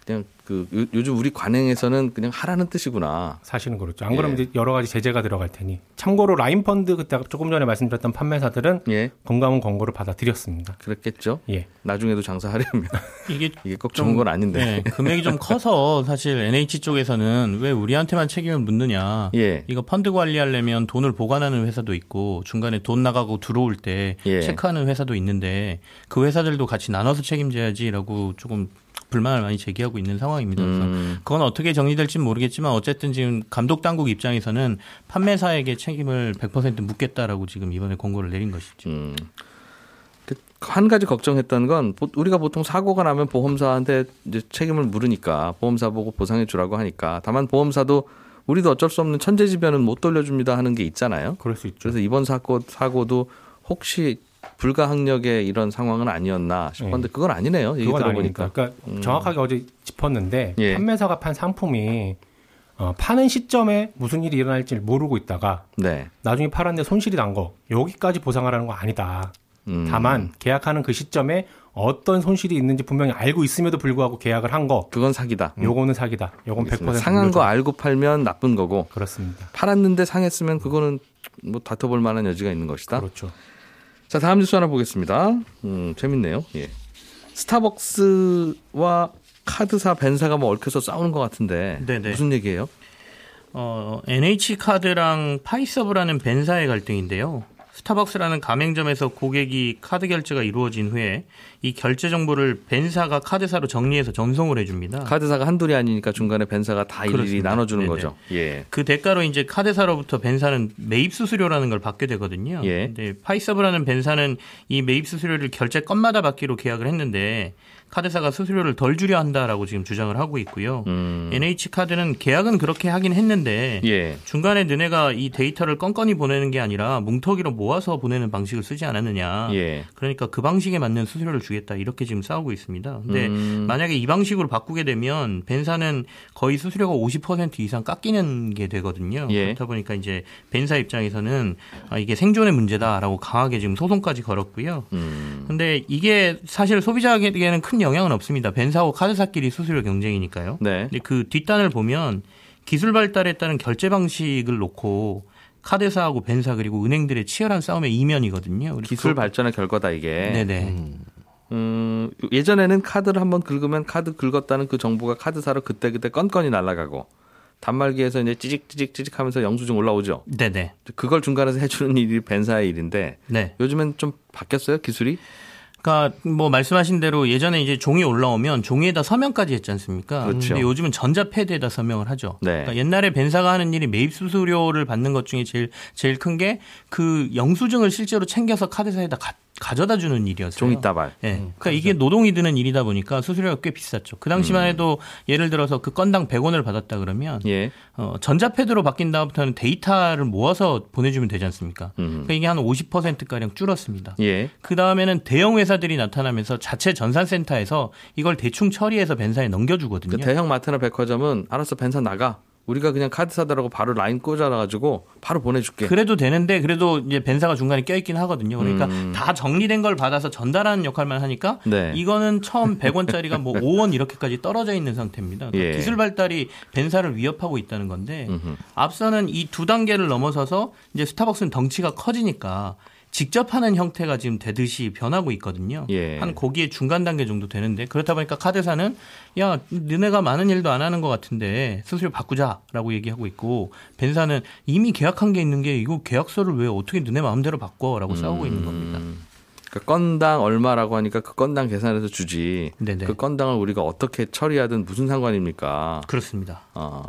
그냥 0.08 0.24
그 0.46 0.66
요- 0.74 0.86
요즘 0.94 1.18
우리 1.18 1.28
관행에서는 1.30 2.14
그냥 2.14 2.30
하라는 2.32 2.68
뜻이구나. 2.68 3.38
사실은 3.42 3.76
그렇죠. 3.76 4.06
안 4.06 4.16
그러면 4.16 4.38
예. 4.38 4.44
이제 4.44 4.50
여러 4.54 4.72
가지 4.72 4.88
제재가 4.88 5.20
들어갈 5.20 5.50
테니. 5.50 5.80
참고로 5.96 6.34
라인 6.36 6.62
펀드 6.62 6.96
그때 6.96 7.18
조금 7.28 7.50
전에 7.50 7.66
말씀드렸던 7.66 8.12
판매사들은 8.12 8.80
예. 8.88 9.10
건강원 9.26 9.60
권고를 9.60 9.92
받아들였습니다. 9.92 10.76
그랬겠죠. 10.78 11.40
예. 11.50 11.66
나중에도 11.82 12.22
장사하려면 12.22 12.88
이게 13.28 13.50
이게 13.64 13.76
꼭 13.76 13.92
좋은 13.92 14.16
건 14.16 14.28
아닌데. 14.28 14.82
네, 14.82 14.90
금액이 14.90 15.22
좀 15.22 15.36
커서 15.38 16.02
사실 16.04 16.38
NH 16.38 16.80
쪽에서는 16.80 17.58
왜 17.60 17.70
우리한테만 17.70 18.28
책임을 18.28 18.60
묻느냐. 18.60 19.30
예. 19.34 19.64
이거 19.68 19.82
펀드 19.82 20.10
관리하려면 20.12 20.86
돈을 20.86 21.12
보관하는 21.12 21.66
회사도 21.66 21.92
있고 21.92 22.40
중간에 22.46 22.78
돈 22.78 23.02
나가고 23.02 23.40
들어올 23.40 23.76
때 23.76 24.16
예. 24.24 24.40
체크하는 24.40 24.88
회사도 24.88 25.14
있는데 25.16 25.80
그 26.08 26.24
회사들도 26.24 26.64
같이 26.64 26.90
나눠서 26.90 27.20
책임져야지라고 27.20 28.32
조금 28.38 28.70
불만을 29.10 29.42
많이 29.42 29.56
제기하고 29.58 29.98
있는 29.98 30.18
상황입니다. 30.18 30.62
그래서 30.62 30.82
음. 30.84 31.18
그건 31.24 31.42
어떻게 31.42 31.72
정리될지는 31.72 32.24
모르겠지만 32.24 32.72
어쨌든 32.72 33.12
지금 33.12 33.42
감독 33.50 33.82
당국 33.82 34.08
입장에서는 34.10 34.78
판매사에게 35.08 35.76
책임을 35.76 36.34
100% 36.38 36.80
묻겠다라고 36.82 37.46
지금 37.46 37.72
이번에 37.72 37.96
권고를 37.96 38.30
내린 38.30 38.50
것이죠. 38.50 38.90
음. 38.90 39.16
그한 40.58 40.88
가지 40.88 41.06
걱정했던 41.06 41.66
건 41.68 41.92
보- 41.94 42.08
우리가 42.16 42.38
보통 42.38 42.62
사고가 42.64 43.02
나면 43.04 43.28
보험사한테 43.28 44.04
이제 44.26 44.40
책임을 44.50 44.84
물으니까 44.84 45.54
보험사 45.60 45.90
보고 45.90 46.10
보상해 46.10 46.46
주라고 46.46 46.76
하니까 46.76 47.20
다만 47.24 47.46
보험사도 47.46 48.08
우리도 48.46 48.72
어쩔 48.72 48.90
수 48.90 49.00
없는 49.02 49.20
천재지변은 49.20 49.80
못 49.80 50.00
돌려줍니다 50.00 50.56
하는 50.58 50.74
게 50.74 50.82
있잖아요. 50.84 51.36
그럴 51.38 51.56
수 51.56 51.66
있죠. 51.68 51.78
그래서 51.82 51.98
이번 52.00 52.24
사고 52.24 52.60
사고도 52.66 53.30
혹시 53.68 54.18
불가항력의 54.56 55.46
이런 55.46 55.70
상황은 55.70 56.08
아니었나 56.08 56.70
싶었는데 56.74 57.08
그건 57.12 57.30
아니네요. 57.30 57.74
얘기 57.76 57.86
그건 57.86 58.02
들어보니까. 58.02 58.50
그러니까 58.52 58.76
정확하게 59.00 59.38
어제 59.38 59.66
짚었는데 59.84 60.54
예. 60.58 60.74
판매사가 60.74 61.18
판 61.20 61.34
상품이 61.34 62.16
어, 62.78 62.94
파는 62.96 63.28
시점에 63.28 63.90
무슨 63.94 64.22
일이 64.22 64.36
일어날지 64.36 64.76
모르고 64.76 65.16
있다가 65.16 65.64
네. 65.76 66.06
나중에 66.22 66.48
팔았는데 66.50 66.84
손실이 66.88 67.16
난 67.16 67.34
거 67.34 67.54
여기까지 67.70 68.20
보상하라는 68.20 68.66
거 68.66 68.72
아니다. 68.72 69.32
음. 69.66 69.86
다만 69.90 70.32
계약하는 70.38 70.82
그 70.82 70.92
시점에 70.92 71.46
어떤 71.74 72.20
손실이 72.20 72.54
있는지 72.56 72.82
분명히 72.84 73.12
알고 73.12 73.44
있음에도 73.44 73.78
불구하고 73.78 74.18
계약을 74.18 74.52
한 74.52 74.66
거 74.68 74.88
그건 74.90 75.12
사기다. 75.12 75.54
요거는 75.60 75.94
사기다. 75.94 76.32
요건 76.46 76.64
100% 76.64 76.72
알겠습니다. 76.72 76.98
상한 76.98 77.30
거. 77.30 77.42
알고 77.42 77.72
팔면 77.72 78.24
나쁜 78.24 78.54
거고 78.56 78.86
그렇습니다. 78.90 79.46
팔았는데 79.52 80.04
상했으면 80.04 80.58
그거는 80.58 80.98
뭐 81.44 81.60
다퉈볼 81.60 82.00
만한 82.00 82.26
여지가 82.26 82.50
있는 82.50 82.66
것이다. 82.66 82.98
그렇죠. 83.00 83.30
자 84.08 84.18
다음 84.18 84.38
뉴스 84.38 84.54
하나 84.54 84.66
보겠습니다. 84.68 85.38
음, 85.64 85.94
재밌네요. 85.96 86.44
예. 86.56 86.70
스타벅스와 87.34 89.12
카드사 89.44 89.94
밴사가 89.94 90.36
뭐 90.38 90.50
얽혀서 90.52 90.80
싸우는 90.80 91.12
것 91.12 91.20
같은데 91.20 91.78
네네. 91.86 92.10
무슨 92.10 92.32
얘기예요? 92.32 92.68
어, 93.52 94.00
NH 94.06 94.56
카드랑 94.56 95.40
파이서브라는 95.44 96.18
밴사의 96.18 96.66
갈등인데요. 96.66 97.44
스타벅스라는 97.78 98.40
가맹점에서 98.40 99.08
고객이 99.08 99.78
카드 99.80 100.08
결제가 100.08 100.42
이루어진 100.42 100.88
후에 100.88 101.24
이 101.62 101.72
결제 101.72 102.10
정보를 102.10 102.60
밴사가 102.68 103.20
카드사로 103.20 103.68
정리해서 103.68 104.10
전송을 104.10 104.58
해줍니다. 104.58 105.00
카드사가 105.04 105.46
한둘이 105.46 105.74
아니니까 105.74 106.10
중간에 106.10 106.44
밴사가 106.44 106.88
다 106.88 107.04
일일이 107.04 107.16
그렇습니다. 107.16 107.50
나눠주는 107.50 107.84
네네. 107.84 107.88
거죠. 107.88 108.16
예. 108.32 108.64
그 108.70 108.84
대가로 108.84 109.22
이제 109.22 109.44
카드사로부터 109.44 110.18
밴사는 110.18 110.72
매입 110.76 111.14
수수료라는 111.14 111.70
걸 111.70 111.78
받게 111.78 112.06
되거든요. 112.06 112.60
예. 112.64 112.86
근데 112.86 113.14
파이서브라는 113.22 113.84
밴사는 113.84 114.36
이 114.68 114.82
매입 114.82 115.06
수수료를 115.06 115.50
결제 115.50 115.80
건마다 115.80 116.20
받기로 116.20 116.56
계약을 116.56 116.86
했는데 116.88 117.54
카드사가 117.90 118.30
수수료를 118.30 118.74
덜 118.74 118.96
주려 118.96 119.18
한다라고 119.18 119.66
지금 119.66 119.84
주장을 119.84 120.16
하고 120.18 120.38
있고요. 120.38 120.84
음. 120.86 121.30
NH 121.32 121.70
카드는 121.70 122.18
계약은 122.18 122.58
그렇게 122.58 122.88
하긴 122.88 123.12
했는데 123.12 123.80
예. 123.84 124.16
중간에 124.24 124.64
너네가 124.64 125.12
이 125.12 125.30
데이터를 125.30 125.78
건건히 125.78 126.14
보내는 126.14 126.50
게 126.50 126.60
아니라 126.60 127.00
뭉터기로 127.00 127.52
모아서 127.52 127.98
보내는 127.98 128.30
방식을 128.30 128.62
쓰지 128.62 128.84
않았느냐. 128.84 129.50
예. 129.52 129.84
그러니까 129.94 130.26
그 130.26 130.42
방식에 130.42 130.78
맞는 130.78 131.06
수수료를 131.06 131.40
주겠다 131.40 131.76
이렇게 131.76 132.04
지금 132.04 132.22
싸우고 132.22 132.52
있습니다. 132.52 133.00
근데 133.06 133.26
음. 133.26 133.64
만약에 133.66 133.94
이 133.94 134.06
방식으로 134.06 134.48
바꾸게 134.48 134.84
되면 134.84 135.42
벤사는 135.46 136.04
거의 136.34 136.58
수수료가 136.58 136.94
50% 136.94 137.60
이상 137.60 137.84
깎이는 137.84 138.54
게 138.54 138.66
되거든요. 138.66 139.26
예. 139.30 139.46
그렇다 139.46 139.66
보니까 139.66 139.94
이제 139.94 140.24
벤사 140.50 140.76
입장에서는 140.76 141.56
아, 141.88 141.98
이게 141.98 142.14
생존의 142.14 142.52
문제다라고 142.52 143.16
강하게 143.16 143.60
지금 143.60 143.76
소송까지 143.76 144.22
걸었고요. 144.22 144.84
음. 144.92 145.44
근데 145.46 145.82
이게 145.88 146.36
사실 146.44 146.82
소비자에게는 146.82 147.60
큰 147.62 147.77
영향은 147.80 148.12
없습니다. 148.12 148.50
벤사하고 148.50 148.92
카드사끼리 148.92 149.50
수수료 149.50 149.82
경쟁이니까요. 149.82 150.58
네. 150.60 150.82
근데 150.90 150.98
그 151.00 151.24
뒷단을 151.28 151.70
보면 151.70 152.22
기술 152.64 152.92
발달에 152.92 153.34
따른 153.34 153.58
결제 153.58 153.88
방식을 153.88 154.58
놓고 154.58 155.24
카드사하고 155.62 156.20
벤사 156.22 156.54
그리고 156.54 156.84
은행들의 156.84 157.26
치열한 157.26 157.60
싸움의 157.60 157.94
이면이거든요. 157.94 158.76
기술 158.82 159.12
그- 159.12 159.16
발전의 159.16 159.52
결과다 159.52 159.90
이게. 159.90 160.30
네네. 160.32 160.68
음. 160.68 161.04
음, 161.50 162.10
예전에는 162.30 162.82
카드를 162.82 163.20
한번 163.22 163.40
긁으면 163.40 163.84
카드 163.86 164.14
긁었다는 164.14 164.68
그 164.68 164.76
정보가 164.76 165.14
카드사로 165.14 165.62
그때그때 165.62 166.10
건건이 166.10 166.50
날아가고 166.50 167.06
단말기에서 167.60 168.20
이제 168.20 168.34
찌직찌직 168.34 168.92
찌직 168.94 169.18
하면서 169.18 169.42
영수증 169.42 169.76
올라오죠. 169.76 170.24
네네. 170.26 170.74
그걸 170.94 171.22
중간에서 171.22 171.58
해주는 171.58 171.96
일이 171.96 172.20
벤사의 172.20 172.68
일인데 172.68 173.16
네. 173.26 173.54
요즘엔 173.60 173.94
좀 173.96 174.12
바뀌었어요 174.32 174.78
기술이? 174.78 175.16
그러니까 175.88 176.18
뭐 176.22 176.50
말씀하신 176.50 177.00
대로 177.00 177.28
예전에 177.28 177.60
이제 177.62 177.78
종이 177.78 178.04
올라오면 178.04 178.62
종이에다 178.62 179.02
서명까지 179.02 179.54
했지 179.54 179.70
않습니까? 179.72 180.26
그렇죠. 180.26 180.48
근데 180.48 180.62
요즘은 180.62 180.92
전자 180.92 181.30
패드에다 181.30 181.68
서명을 181.68 182.08
하죠. 182.10 182.38
네. 182.42 182.50
그러니까 182.50 182.76
옛날에 182.76 183.10
벤사가 183.10 183.52
하는 183.52 183.72
일이 183.74 183.86
매입 183.86 184.12
수수료를 184.12 184.84
받는 184.84 185.12
것 185.12 185.26
중에 185.26 185.44
제일 185.44 185.70
제일 185.94 186.18
큰 186.18 186.36
게 186.38 186.58
그 186.90 187.28
영수증을 187.34 187.90
실제로 187.90 188.24
챙겨서 188.24 188.68
카드사에다 188.68 189.16
가, 189.16 189.32
가져다 189.60 189.96
주는 189.98 190.26
일이었어요. 190.26 190.58
종이 190.58 190.80
따발. 190.80 191.14
예. 191.24 191.36
그러니까 191.58 191.70
이게 191.72 191.92
노동이 191.92 192.32
드는 192.32 192.56
일이다 192.56 192.84
보니까 192.84 193.20
수수료가 193.20 193.60
꽤 193.60 193.70
비쌌죠. 193.70 194.16
그 194.18 194.30
당시만 194.30 194.66
해도 194.66 194.98
예를 195.28 195.50
들어서 195.50 195.78
그 195.78 195.90
건당 195.90 196.28
100원을 196.28 196.64
받았다 196.64 196.98
그러면 196.98 197.40
예. 197.46 197.70
어, 197.96 198.14
전자패드로 198.20 198.82
바뀐 198.82 199.10
다음부터는 199.10 199.54
데이터를 199.54 200.24
모아서 200.24 200.86
보내주면 200.92 201.28
되지 201.28 201.44
않습니까? 201.46 201.92
음. 201.98 202.08
그러니까 202.10 202.34
이게 202.34 202.46
한 202.46 202.56
50%가량 202.58 203.54
줄었습니다. 203.54 204.16
예. 204.20 204.50
그 204.62 204.76
다음에는 204.76 205.20
대형 205.24 205.58
회사들이 205.58 205.96
나타나면서 205.96 206.58
자체 206.58 206.94
전산센터에서 206.94 207.92
이걸 208.16 208.36
대충 208.36 208.70
처리해서 208.70 209.16
밴사에 209.16 209.48
넘겨주거든요. 209.48 210.16
그 210.16 210.22
대형 210.22 210.48
마트나 210.48 210.78
백화점은 210.78 211.46
알았어 211.50 211.74
밴사 211.74 212.00
나가. 212.00 212.40
우리가 212.68 212.92
그냥 212.92 213.10
카드 213.10 213.34
사다라고 213.34 213.68
바로 213.68 213.92
라인 213.94 214.20
꽂아놔가지고 214.20 215.06
바로 215.20 215.40
보내줄게. 215.42 215.86
그래도 215.88 216.14
되는데 216.16 216.60
그래도 216.60 216.98
이제 217.00 217.18
밴사가 217.20 217.56
중간에 217.56 217.82
껴있긴 217.82 218.16
하거든요. 218.18 218.58
그러니까 218.58 218.84
음. 218.84 219.12
다 219.14 219.34
정리된 219.34 219.82
걸 219.82 219.96
받아서 219.96 220.30
전달하는 220.30 220.84
역할만 220.84 221.20
하니까 221.22 221.58
네. 221.64 221.92
이거는 221.96 222.42
처음 222.42 222.78
100원짜리가 222.78 223.40
뭐 223.40 223.54
5원 223.58 223.92
이렇게까지 223.94 224.40
떨어져 224.42 224.74
있는 224.74 224.94
상태입니다. 224.94 225.50
그러니까 225.50 225.72
예. 225.72 225.76
기술 225.76 225.96
발달이 225.96 226.48
밴사를 226.72 227.16
위협하고 227.16 227.58
있다는 227.58 227.88
건데 227.88 228.26
음흠. 228.28 228.54
앞서는 228.76 229.28
이 229.28 229.48
두 229.50 229.64
단계를 229.66 230.06
넘어서서 230.08 230.72
이제 230.94 231.04
스타벅스는 231.06 231.50
덩치가 231.50 231.92
커지니까 231.92 232.76
직접 233.10 233.54
하는 233.54 233.74
형태가 233.74 234.18
지금 234.18 234.38
되듯이 234.38 234.90
변하고 234.90 235.32
있거든요. 235.32 235.86
예. 235.90 236.18
한 236.18 236.34
거기에 236.34 236.68
중간 236.68 237.04
단계 237.04 237.26
정도 237.26 237.48
되는데 237.48 237.84
그렇다 237.86 238.14
보니까 238.14 238.36
카드사는 238.36 238.96
야 239.38 239.60
너네가 239.70 240.22
많은 240.22 240.50
일도 240.50 240.70
안 240.70 240.82
하는 240.82 241.00
것 241.00 241.08
같은데 241.08 241.82
수수료 241.84 242.10
바꾸자라고 242.10 242.92
얘기하고 242.94 243.26
있고 243.26 243.72
벤사는 243.96 244.40
이미 244.66 244.92
계약한 244.92 245.32
게 245.32 245.40
있는 245.40 245.62
게 245.62 245.76
이거 245.76 246.02
계약서를 246.02 246.54
왜 246.56 246.68
어떻게 246.68 247.00
너네 247.00 247.20
마음대로 247.20 247.58
바꿔라고 247.58 248.14
싸우고 248.14 248.46
있는 248.46 248.64
겁니다. 248.64 248.98
그러니까 249.70 249.92
건당 249.92 250.42
얼마라고 250.42 250.96
하니까 250.96 251.20
그 251.20 251.34
건당 251.34 251.68
계산해서 251.68 252.08
주지. 252.08 252.72
네네. 252.78 253.04
그 253.04 253.14
건당을 253.14 253.56
우리가 253.56 253.82
어떻게 253.82 254.26
처리하든 254.26 254.84
무슨 254.84 255.06
상관입니까? 255.08 256.02
그렇습니다. 256.06 256.62
어, 256.74 257.02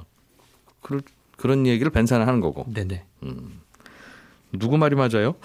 그, 0.82 1.02
그런 1.38 1.66
얘기를 1.66 1.92
벤사는 1.92 2.26
하는 2.26 2.42
거고. 2.42 2.66
네네. 2.74 3.06
누구 4.52 4.78
말이 4.78 4.96
맞아요? 4.96 5.36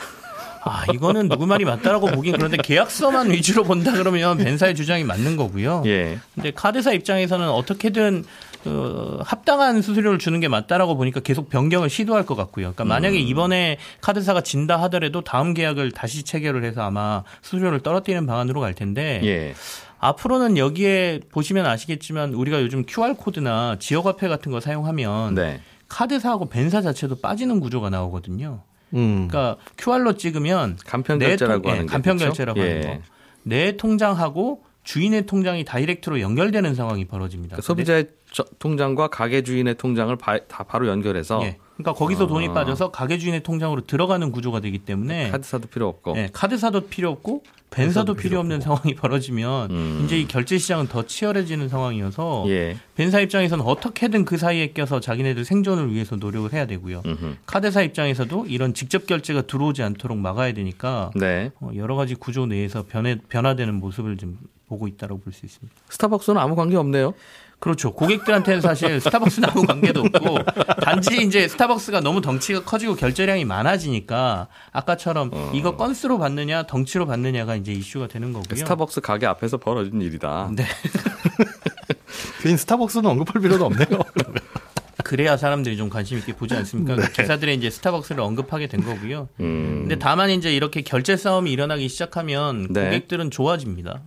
아 0.65 0.85
이거는 0.93 1.29
누구 1.29 1.47
말이 1.47 1.65
맞다라고 1.65 2.07
보긴 2.09 2.33
그런데 2.33 2.57
계약서만 2.57 3.31
위주로 3.31 3.65
본다 3.65 3.93
그러면 3.93 4.39
벤사의 4.39 4.75
주장이 4.75 5.05
맞는 5.05 5.37
거고요. 5.37 5.83
예. 5.87 6.19
근데 6.35 6.51
카드사 6.53 6.93
입장에서는 6.93 7.49
어떻게든 7.49 8.25
어, 8.67 9.19
합당한 9.23 9.83
수수료를 9.83 10.19
주는 10.19 10.41
게 10.41 10.49
맞다라고 10.49 10.97
보니까 10.97 11.21
계속 11.21 11.51
변경을 11.51 11.91
시도할 11.91 12.25
것 12.25 12.35
같고요. 12.35 12.73
그러니까 12.73 12.85
만약에 12.87 13.19
음. 13.19 13.27
이번에 13.27 13.77
카드사가 14.01 14.41
진다 14.41 14.81
하더라도 14.83 15.21
다음 15.21 15.53
계약을 15.53 15.91
다시 15.91 16.23
체결을 16.23 16.65
해서 16.65 16.81
아마 16.81 17.25
수수료를 17.43 17.81
떨어뜨리는 17.81 18.27
방안으로 18.27 18.61
갈 18.61 18.73
텐데 18.73 19.21
예. 19.25 19.55
앞으로는 19.99 20.57
여기에 20.57 21.21
보시면 21.31 21.67
아시겠지만 21.67 22.33
우리가 22.35 22.63
요즘 22.63 22.85
QR 22.87 23.15
코드나 23.15 23.77
지역 23.79 24.07
화폐 24.07 24.29
같은 24.29 24.51
거 24.51 24.61
사용하면 24.61 25.35
네. 25.35 25.61
카드사하고 25.89 26.49
벤사 26.49 26.81
자체도 26.81 27.21
빠지는 27.21 27.61
구조가 27.61 27.91
나오거든요. 27.91 28.63
음. 28.95 29.29
그러니까 29.29 29.57
QR로 29.77 30.17
찍으면 30.17 30.79
간편 30.87 31.19
내 31.19 31.29
결제라고 31.29 31.63
통- 31.63 31.71
예, 31.71 31.75
하는 31.75 31.87
게 31.87 31.93
간편? 31.93 32.17
결제라고 32.17 32.61
예. 32.61 32.69
하는 32.81 32.83
거. 32.83 33.03
내 33.43 33.77
통장하고 33.77 34.63
주인의 34.85 35.27
통장이 35.27 35.65
다이렉트로 35.65 36.21
연결되는 36.21 36.75
상황이 36.75 37.05
벌어집니다. 37.07 37.57
그러니까 37.57 37.67
소비자의 37.67 38.09
저- 38.33 38.45
통장과 38.59 39.09
가게 39.09 39.43
주인의 39.43 39.77
통장을 39.77 40.15
바, 40.17 40.39
다 40.47 40.65
바로 40.65 40.89
연결해서 40.89 41.41
예. 41.45 41.59
그러니까 41.77 41.93
거기서 41.95 42.27
돈이 42.27 42.49
빠져서 42.49 42.91
가게 42.91 43.19
주인의 43.19 43.43
통장으로 43.43 43.87
들어가는 43.87 44.31
구조가 44.31 44.61
되기 44.61 44.79
때문에 44.79 45.31
카드사도 45.31 45.69
필요 45.69 45.89
없고. 45.89 46.15
예, 46.17 46.29
카드사도 46.33 46.83
필요 46.83 47.11
없고 47.11 47.43
벤사도 47.71 48.15
필요 48.15 48.39
없는 48.39 48.61
상황이 48.61 48.95
벌어지면 48.95 49.71
음. 49.71 50.03
이제 50.05 50.19
이 50.19 50.29
결제 50.29 50.59
시장은 50.59 50.87
더 50.87 51.07
치열해지는 51.07 51.69
상황이어서 51.69 52.45
예. 52.49 52.77
벤사 52.95 53.21
입장에서는 53.21 53.65
어떻게든 53.65 54.25
그 54.25 54.39
사이에 54.39 54.73
껴서 54.73 55.01
자기네들 55.01 55.45
생존을 55.45 55.93
위해서 55.93 56.15
노력을 56.15 56.53
해야 56.53 56.67
되고요. 56.67 57.03
음흠. 57.05 57.35
카드사 57.47 57.83
입장에서도 57.83 58.47
이런 58.47 58.75
직접 58.75 59.07
결제가 59.07 59.43
들어오지 59.43 59.83
않도록 59.83 60.17
막아야 60.19 60.53
되니까 60.53 61.11
네. 61.17 61.51
어, 61.61 61.71
여러 61.75 61.97
가지 61.97 62.15
구조 62.15 62.47
내에서 62.47 62.85
변해, 62.89 63.19
변화되는 63.29 63.75
모습을 63.75 64.17
좀 64.19 64.39
보고 64.69 64.87
있다고 64.89 65.21
볼 65.21 65.33
수 65.33 65.45
있습니다. 65.47 65.75
스타벅스는 65.91 66.41
아무 66.41 66.57
관계 66.57 66.77
없네요. 66.77 67.15
그렇죠. 67.61 67.95
고객들한테는 67.95 68.61
사실 68.61 69.01
스타벅스는 69.01 69.49
아무 69.49 69.65
관계도 69.65 70.01
없고 70.01 70.39
단지 70.83 71.23
이제 71.23 71.49
스타벅스가 71.49 72.01
너무 72.01 72.21
덩치가 72.21 72.63
커지고 72.65 72.95
결제량이 72.95 73.45
많아지니까 73.47 74.49
아까처럼 74.73 75.31
이거 75.55 75.77
건수로 75.77 76.19
받느냐 76.19 76.65
덩치로 76.65 77.07
받느냐가 77.07 77.57
이제 77.57 77.73
이슈가 77.73 78.09
되는 78.09 78.33
거고요. 78.33 78.57
스타벅스 78.59 79.01
가게 79.01 79.25
앞에서 79.27 79.57
벌어진 79.57 80.03
일이다. 80.03 80.51
네. 80.55 80.67
괜히 82.43 82.57
스타벅스는 82.59 83.09
언급할 83.09 83.41
필요도 83.41 83.65
없네요. 83.67 83.87
그래야 85.05 85.37
사람들이 85.37 85.77
좀 85.77 85.91
관심 85.91 86.19
있게 86.19 86.35
보지 86.35 86.55
않습니까? 86.55 86.97
네. 86.97 87.03
기사들이 87.13 87.55
이제 87.55 87.69
스타벅스를 87.71 88.23
언급하게 88.23 88.67
된 88.69 88.83
거고요. 88.85 89.29
음. 89.41 89.81
근데 89.83 89.99
다만 89.99 90.31
이제 90.31 90.55
이렇게 90.55 90.81
결제 90.83 91.17
싸움이 91.17 91.51
일어나기 91.53 91.89
시작하면 91.89 92.69
네. 92.71 92.85
고객들은 92.87 93.31
좋아집니다. 93.31 94.03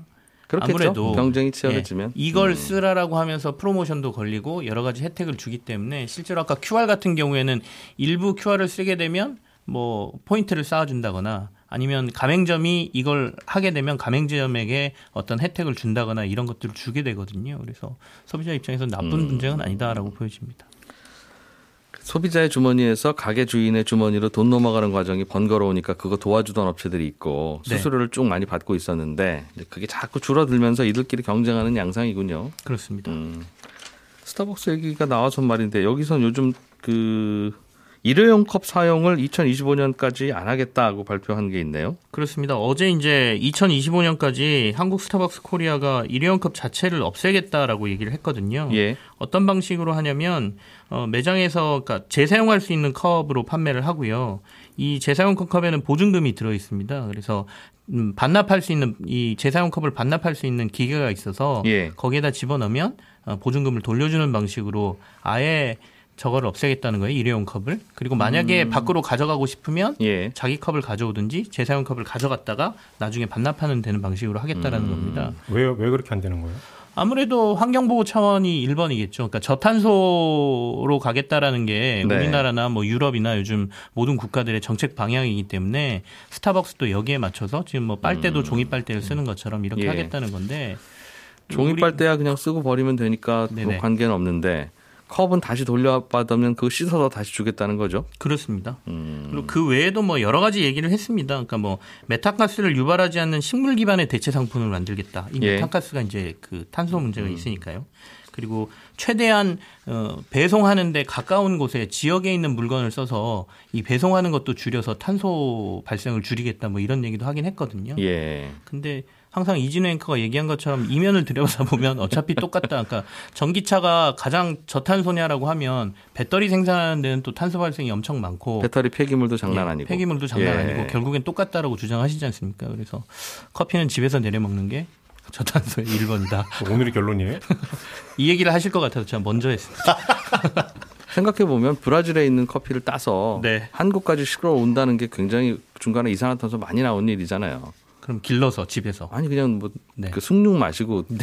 그렇겠죠. 0.47 0.73
아무래도 0.73 1.11
경쟁이 1.11 1.47
예, 1.47 1.51
치열해지면. 1.51 2.13
이걸 2.15 2.51
음. 2.51 2.55
쓰라라고 2.55 3.17
하면서 3.17 3.57
프로모션도 3.57 4.13
걸리고 4.13 4.65
여러 4.65 4.81
가지 4.81 5.03
혜택을 5.03 5.35
주기 5.35 5.57
때문에 5.57 6.07
실제로 6.07 6.41
아까 6.41 6.55
QR 6.55 6.87
같은 6.87 7.15
경우에는 7.15 7.61
일부 7.97 8.35
QR을 8.35 8.67
쓰게 8.67 8.95
되면 8.95 9.39
뭐 9.65 10.13
포인트를 10.25 10.63
쌓아준다거나 10.63 11.49
아니면 11.67 12.09
가맹점이 12.11 12.91
이걸 12.93 13.35
하게 13.45 13.71
되면 13.71 13.97
가맹점에게 13.97 14.93
어떤 15.11 15.41
혜택을 15.41 15.75
준다거나 15.75 16.23
이런 16.23 16.45
것들을 16.45 16.73
주게 16.73 17.03
되거든요. 17.03 17.57
그래서 17.59 17.97
소비자 18.25 18.53
입장에서 18.53 18.85
나쁜 18.85 19.13
음. 19.13 19.27
분쟁은 19.27 19.61
아니다라고 19.61 20.11
보여집니다. 20.11 20.65
소비자의 22.07 22.49
주머니에서 22.49 23.11
가게 23.11 23.43
주인의 23.43 23.83
주머니로 23.83 24.29
돈 24.29 24.49
넘어가는 24.49 24.93
과정이 24.93 25.25
번거로우니까 25.25 25.95
그거 25.95 26.15
도와주던 26.15 26.65
업체들이 26.65 27.05
있고 27.05 27.61
네. 27.67 27.75
수수료를 27.75 28.11
쭉 28.11 28.23
많이 28.23 28.45
받고 28.45 28.75
있었는데 28.75 29.45
그게 29.67 29.87
자꾸 29.87 30.21
줄어들면서 30.21 30.85
이들끼리 30.85 31.21
경쟁하는 31.21 31.75
양상이군요. 31.75 32.51
그렇습니다. 32.63 33.11
음. 33.11 33.45
스타벅스 34.23 34.69
얘기가 34.69 35.05
나와서 35.05 35.41
말인데 35.41 35.83
여기선 35.83 36.21
요즘 36.23 36.53
그 36.79 37.51
일회용 38.03 38.43
컵 38.43 38.65
사용을 38.65 39.17
2025년까지 39.17 40.33
안 40.33 40.47
하겠다고 40.47 41.03
발표한 41.03 41.49
게 41.49 41.59
있네요. 41.61 41.97
그렇습니다. 42.11 42.57
어제 42.57 42.89
이제 42.89 43.37
2025년까지 43.41 44.73
한국 44.73 45.01
스타벅스 45.01 45.41
코리아가 45.41 46.03
일회용 46.07 46.39
컵 46.39 46.53
자체를 46.53 47.01
없애겠다라고 47.01 47.89
얘기를 47.89 48.13
했거든요. 48.13 48.69
예. 48.73 48.97
어떤 49.17 49.45
방식으로 49.45 49.93
하냐면 49.93 50.57
어, 50.89 51.07
매장에서 51.07 51.83
그러니까 51.83 52.07
재사용할 52.09 52.61
수 52.61 52.71
있는 52.73 52.93
컵으로 52.93 53.43
판매를 53.43 53.85
하고요. 53.85 54.39
이 54.77 54.99
재사용컵 54.99 55.49
컵에는 55.49 55.81
보증금이 55.81 56.35
들어 56.35 56.53
있습니다. 56.53 57.07
그래서 57.07 57.45
음, 57.93 58.13
반납할 58.15 58.61
수 58.61 58.71
있는 58.71 58.95
이 59.05 59.35
재사용 59.37 59.71
컵을 59.71 59.91
반납할 59.91 60.35
수 60.35 60.45
있는 60.45 60.67
기계가 60.67 61.09
있어서 61.11 61.63
예. 61.65 61.89
거기에다 61.95 62.31
집어넣으면 62.31 62.97
어, 63.25 63.35
보증금을 63.37 63.81
돌려주는 63.81 64.31
방식으로 64.31 64.99
아예 65.21 65.77
저거를 66.17 66.47
없애겠다는 66.49 66.99
거예요. 66.99 67.15
일회용 67.15 67.45
컵을. 67.45 67.79
그리고 67.93 68.15
만약에 68.15 68.69
밖으로 68.69 69.01
가져가고 69.01 69.45
싶으면 69.45 69.95
예. 70.01 70.31
자기 70.33 70.57
컵을 70.57 70.81
가져오든지 70.81 71.45
재사용 71.51 71.83
컵을 71.83 72.03
가져갔다가 72.03 72.73
나중에 72.97 73.27
반납하는 73.27 73.81
되는 73.81 74.01
방식으로 74.01 74.39
하겠다라는 74.39 74.89
겁니다. 74.89 75.31
왜, 75.49 75.63
왜 75.63 75.89
그렇게 75.89 76.09
안 76.11 76.19
되는 76.19 76.41
거예요? 76.41 76.55
아무래도 76.99 77.53
환경보호 77.53 78.05
차원이 78.05 78.67
1번이겠죠. 78.67 79.17
그러니까 79.17 79.39
저탄소로 79.39 80.97
가겠다라는 80.99 81.67
게 81.67 82.03
네. 82.07 82.15
우리나라나 82.15 82.69
뭐 82.69 82.83
유럽이나 82.87 83.37
요즘 83.37 83.69
모든 83.93 84.17
국가들의 84.17 84.59
정책 84.61 84.95
방향이기 84.95 85.43
때문에 85.43 86.01
스타벅스도 86.31 86.89
여기에 86.89 87.19
맞춰서 87.19 87.63
지금 87.65 87.83
뭐 87.85 87.97
빨대도 87.97 88.41
종이 88.41 88.65
빨대를 88.65 89.03
쓰는 89.03 89.25
것처럼 89.25 89.63
이렇게 89.65 89.83
예. 89.83 89.87
하겠다는 89.89 90.31
건데 90.31 90.75
종이 91.49 91.75
빨대야 91.75 92.17
그냥 92.17 92.35
쓰고 92.35 92.63
버리면 92.63 92.95
되니까 92.95 93.47
뭐. 93.51 93.77
관계는 93.77 94.11
없는데 94.11 94.71
컵은 95.07 95.41
다시 95.41 95.65
돌려받으면 95.65 96.55
그거 96.55 96.69
씻어서 96.69 97.09
다시 97.09 97.33
주겠다는 97.33 97.77
거죠. 97.77 98.05
그렇습니다. 98.17 98.77
음. 98.87 99.27
그리고 99.31 99.47
그 99.47 99.65
외에도 99.65 100.01
뭐 100.01 100.21
여러 100.21 100.39
가지 100.39 100.63
얘기를 100.63 100.89
했습니다. 100.89 101.35
그러니까 101.35 101.57
뭐 101.57 101.77
메탄가스를 102.07 102.75
유발하지 102.75 103.19
않는 103.19 103.41
식물 103.41 103.75
기반의 103.75 104.07
대체 104.07 104.31
상품을 104.31 104.67
만들겠다. 104.67 105.27
이 105.33 105.39
예. 105.41 105.53
메탄가스가 105.53 106.01
이제 106.01 106.35
그 106.41 106.65
탄소 106.71 106.99
문제가 106.99 107.27
있으니까요. 107.27 107.85
그리고 108.37 108.69
최대한 108.97 109.57
어, 109.87 110.17
배송하는데 110.29 111.03
가까운 111.03 111.57
곳에 111.57 111.87
지역에 111.87 112.31
있는 112.31 112.55
물건을 112.55 112.91
써서 112.91 113.47
이 113.73 113.81
배송하는 113.81 114.29
것도 114.29 114.53
줄여서 114.53 114.99
탄소 114.99 115.81
발생을 115.85 116.21
줄이겠다 116.21 116.69
뭐 116.69 116.79
이런 116.79 117.03
얘기도 117.03 117.25
하긴 117.25 117.45
했거든요. 117.45 117.95
예. 117.97 118.51
근데 118.63 119.03
항상 119.29 119.59
이진우 119.59 119.87
앵커가 119.87 120.19
얘기한 120.19 120.47
것처럼 120.47 120.87
이면을 120.89 121.25
들여다 121.25 121.65
보면 121.65 121.99
어차피 121.99 122.33
똑같다. 122.33 122.67
그러니까 122.67 123.03
전기차가 123.33 124.15
가장 124.17 124.57
저탄소냐라고 124.65 125.49
하면 125.49 125.93
배터리 126.13 126.49
생산하는 126.49 127.01
데는 127.01 127.23
또 127.23 127.33
탄소 127.33 127.59
발생이 127.59 127.91
엄청 127.91 128.19
많고 128.21 128.61
배터리 128.61 128.89
폐기물도 128.89 129.37
장난 129.37 129.67
예, 129.67 129.71
아니고. 129.71 129.87
폐기물도 129.87 130.27
장난 130.27 130.55
예. 130.55 130.59
아니고 130.59 130.87
결국엔 130.87 131.23
똑같다라고 131.23 131.75
주장하시지 131.75 132.23
않습니까? 132.25 132.67
그래서 132.67 133.03
커피는 133.53 133.87
집에서 133.89 134.19
내려 134.19 134.39
먹는 134.39 134.69
게 134.69 134.87
저탄소의 135.31 135.85
1번이다. 135.87 136.45
오늘의 136.71 136.93
결론이에요. 136.93 137.39
이 138.17 138.29
얘기를 138.29 138.53
하실 138.53 138.71
것 138.71 138.79
같아서 138.79 139.05
제가 139.05 139.21
먼저 139.23 139.49
했습니다. 139.49 139.97
생각해 141.13 141.45
보면 141.45 141.75
브라질에 141.77 142.25
있는 142.25 142.47
커피를 142.47 142.81
따서 142.81 143.39
네. 143.41 143.69
한국까지 143.71 144.25
시끄러 144.25 144.53
온다는 144.53 144.97
게 144.97 145.07
굉장히 145.11 145.59
중간에 145.79 146.11
이산화탄소 146.11 146.57
많이 146.57 146.81
나온 146.81 147.09
일이잖아요. 147.09 147.73
그럼 148.07 148.21
길러서 148.21 148.65
집에서 148.67 149.09
아니 149.11 149.27
그냥 149.27 149.59
뭐 149.59 149.69
네. 149.95 150.09
그 150.09 150.21
숭늉 150.21 150.57
마시고 150.57 151.03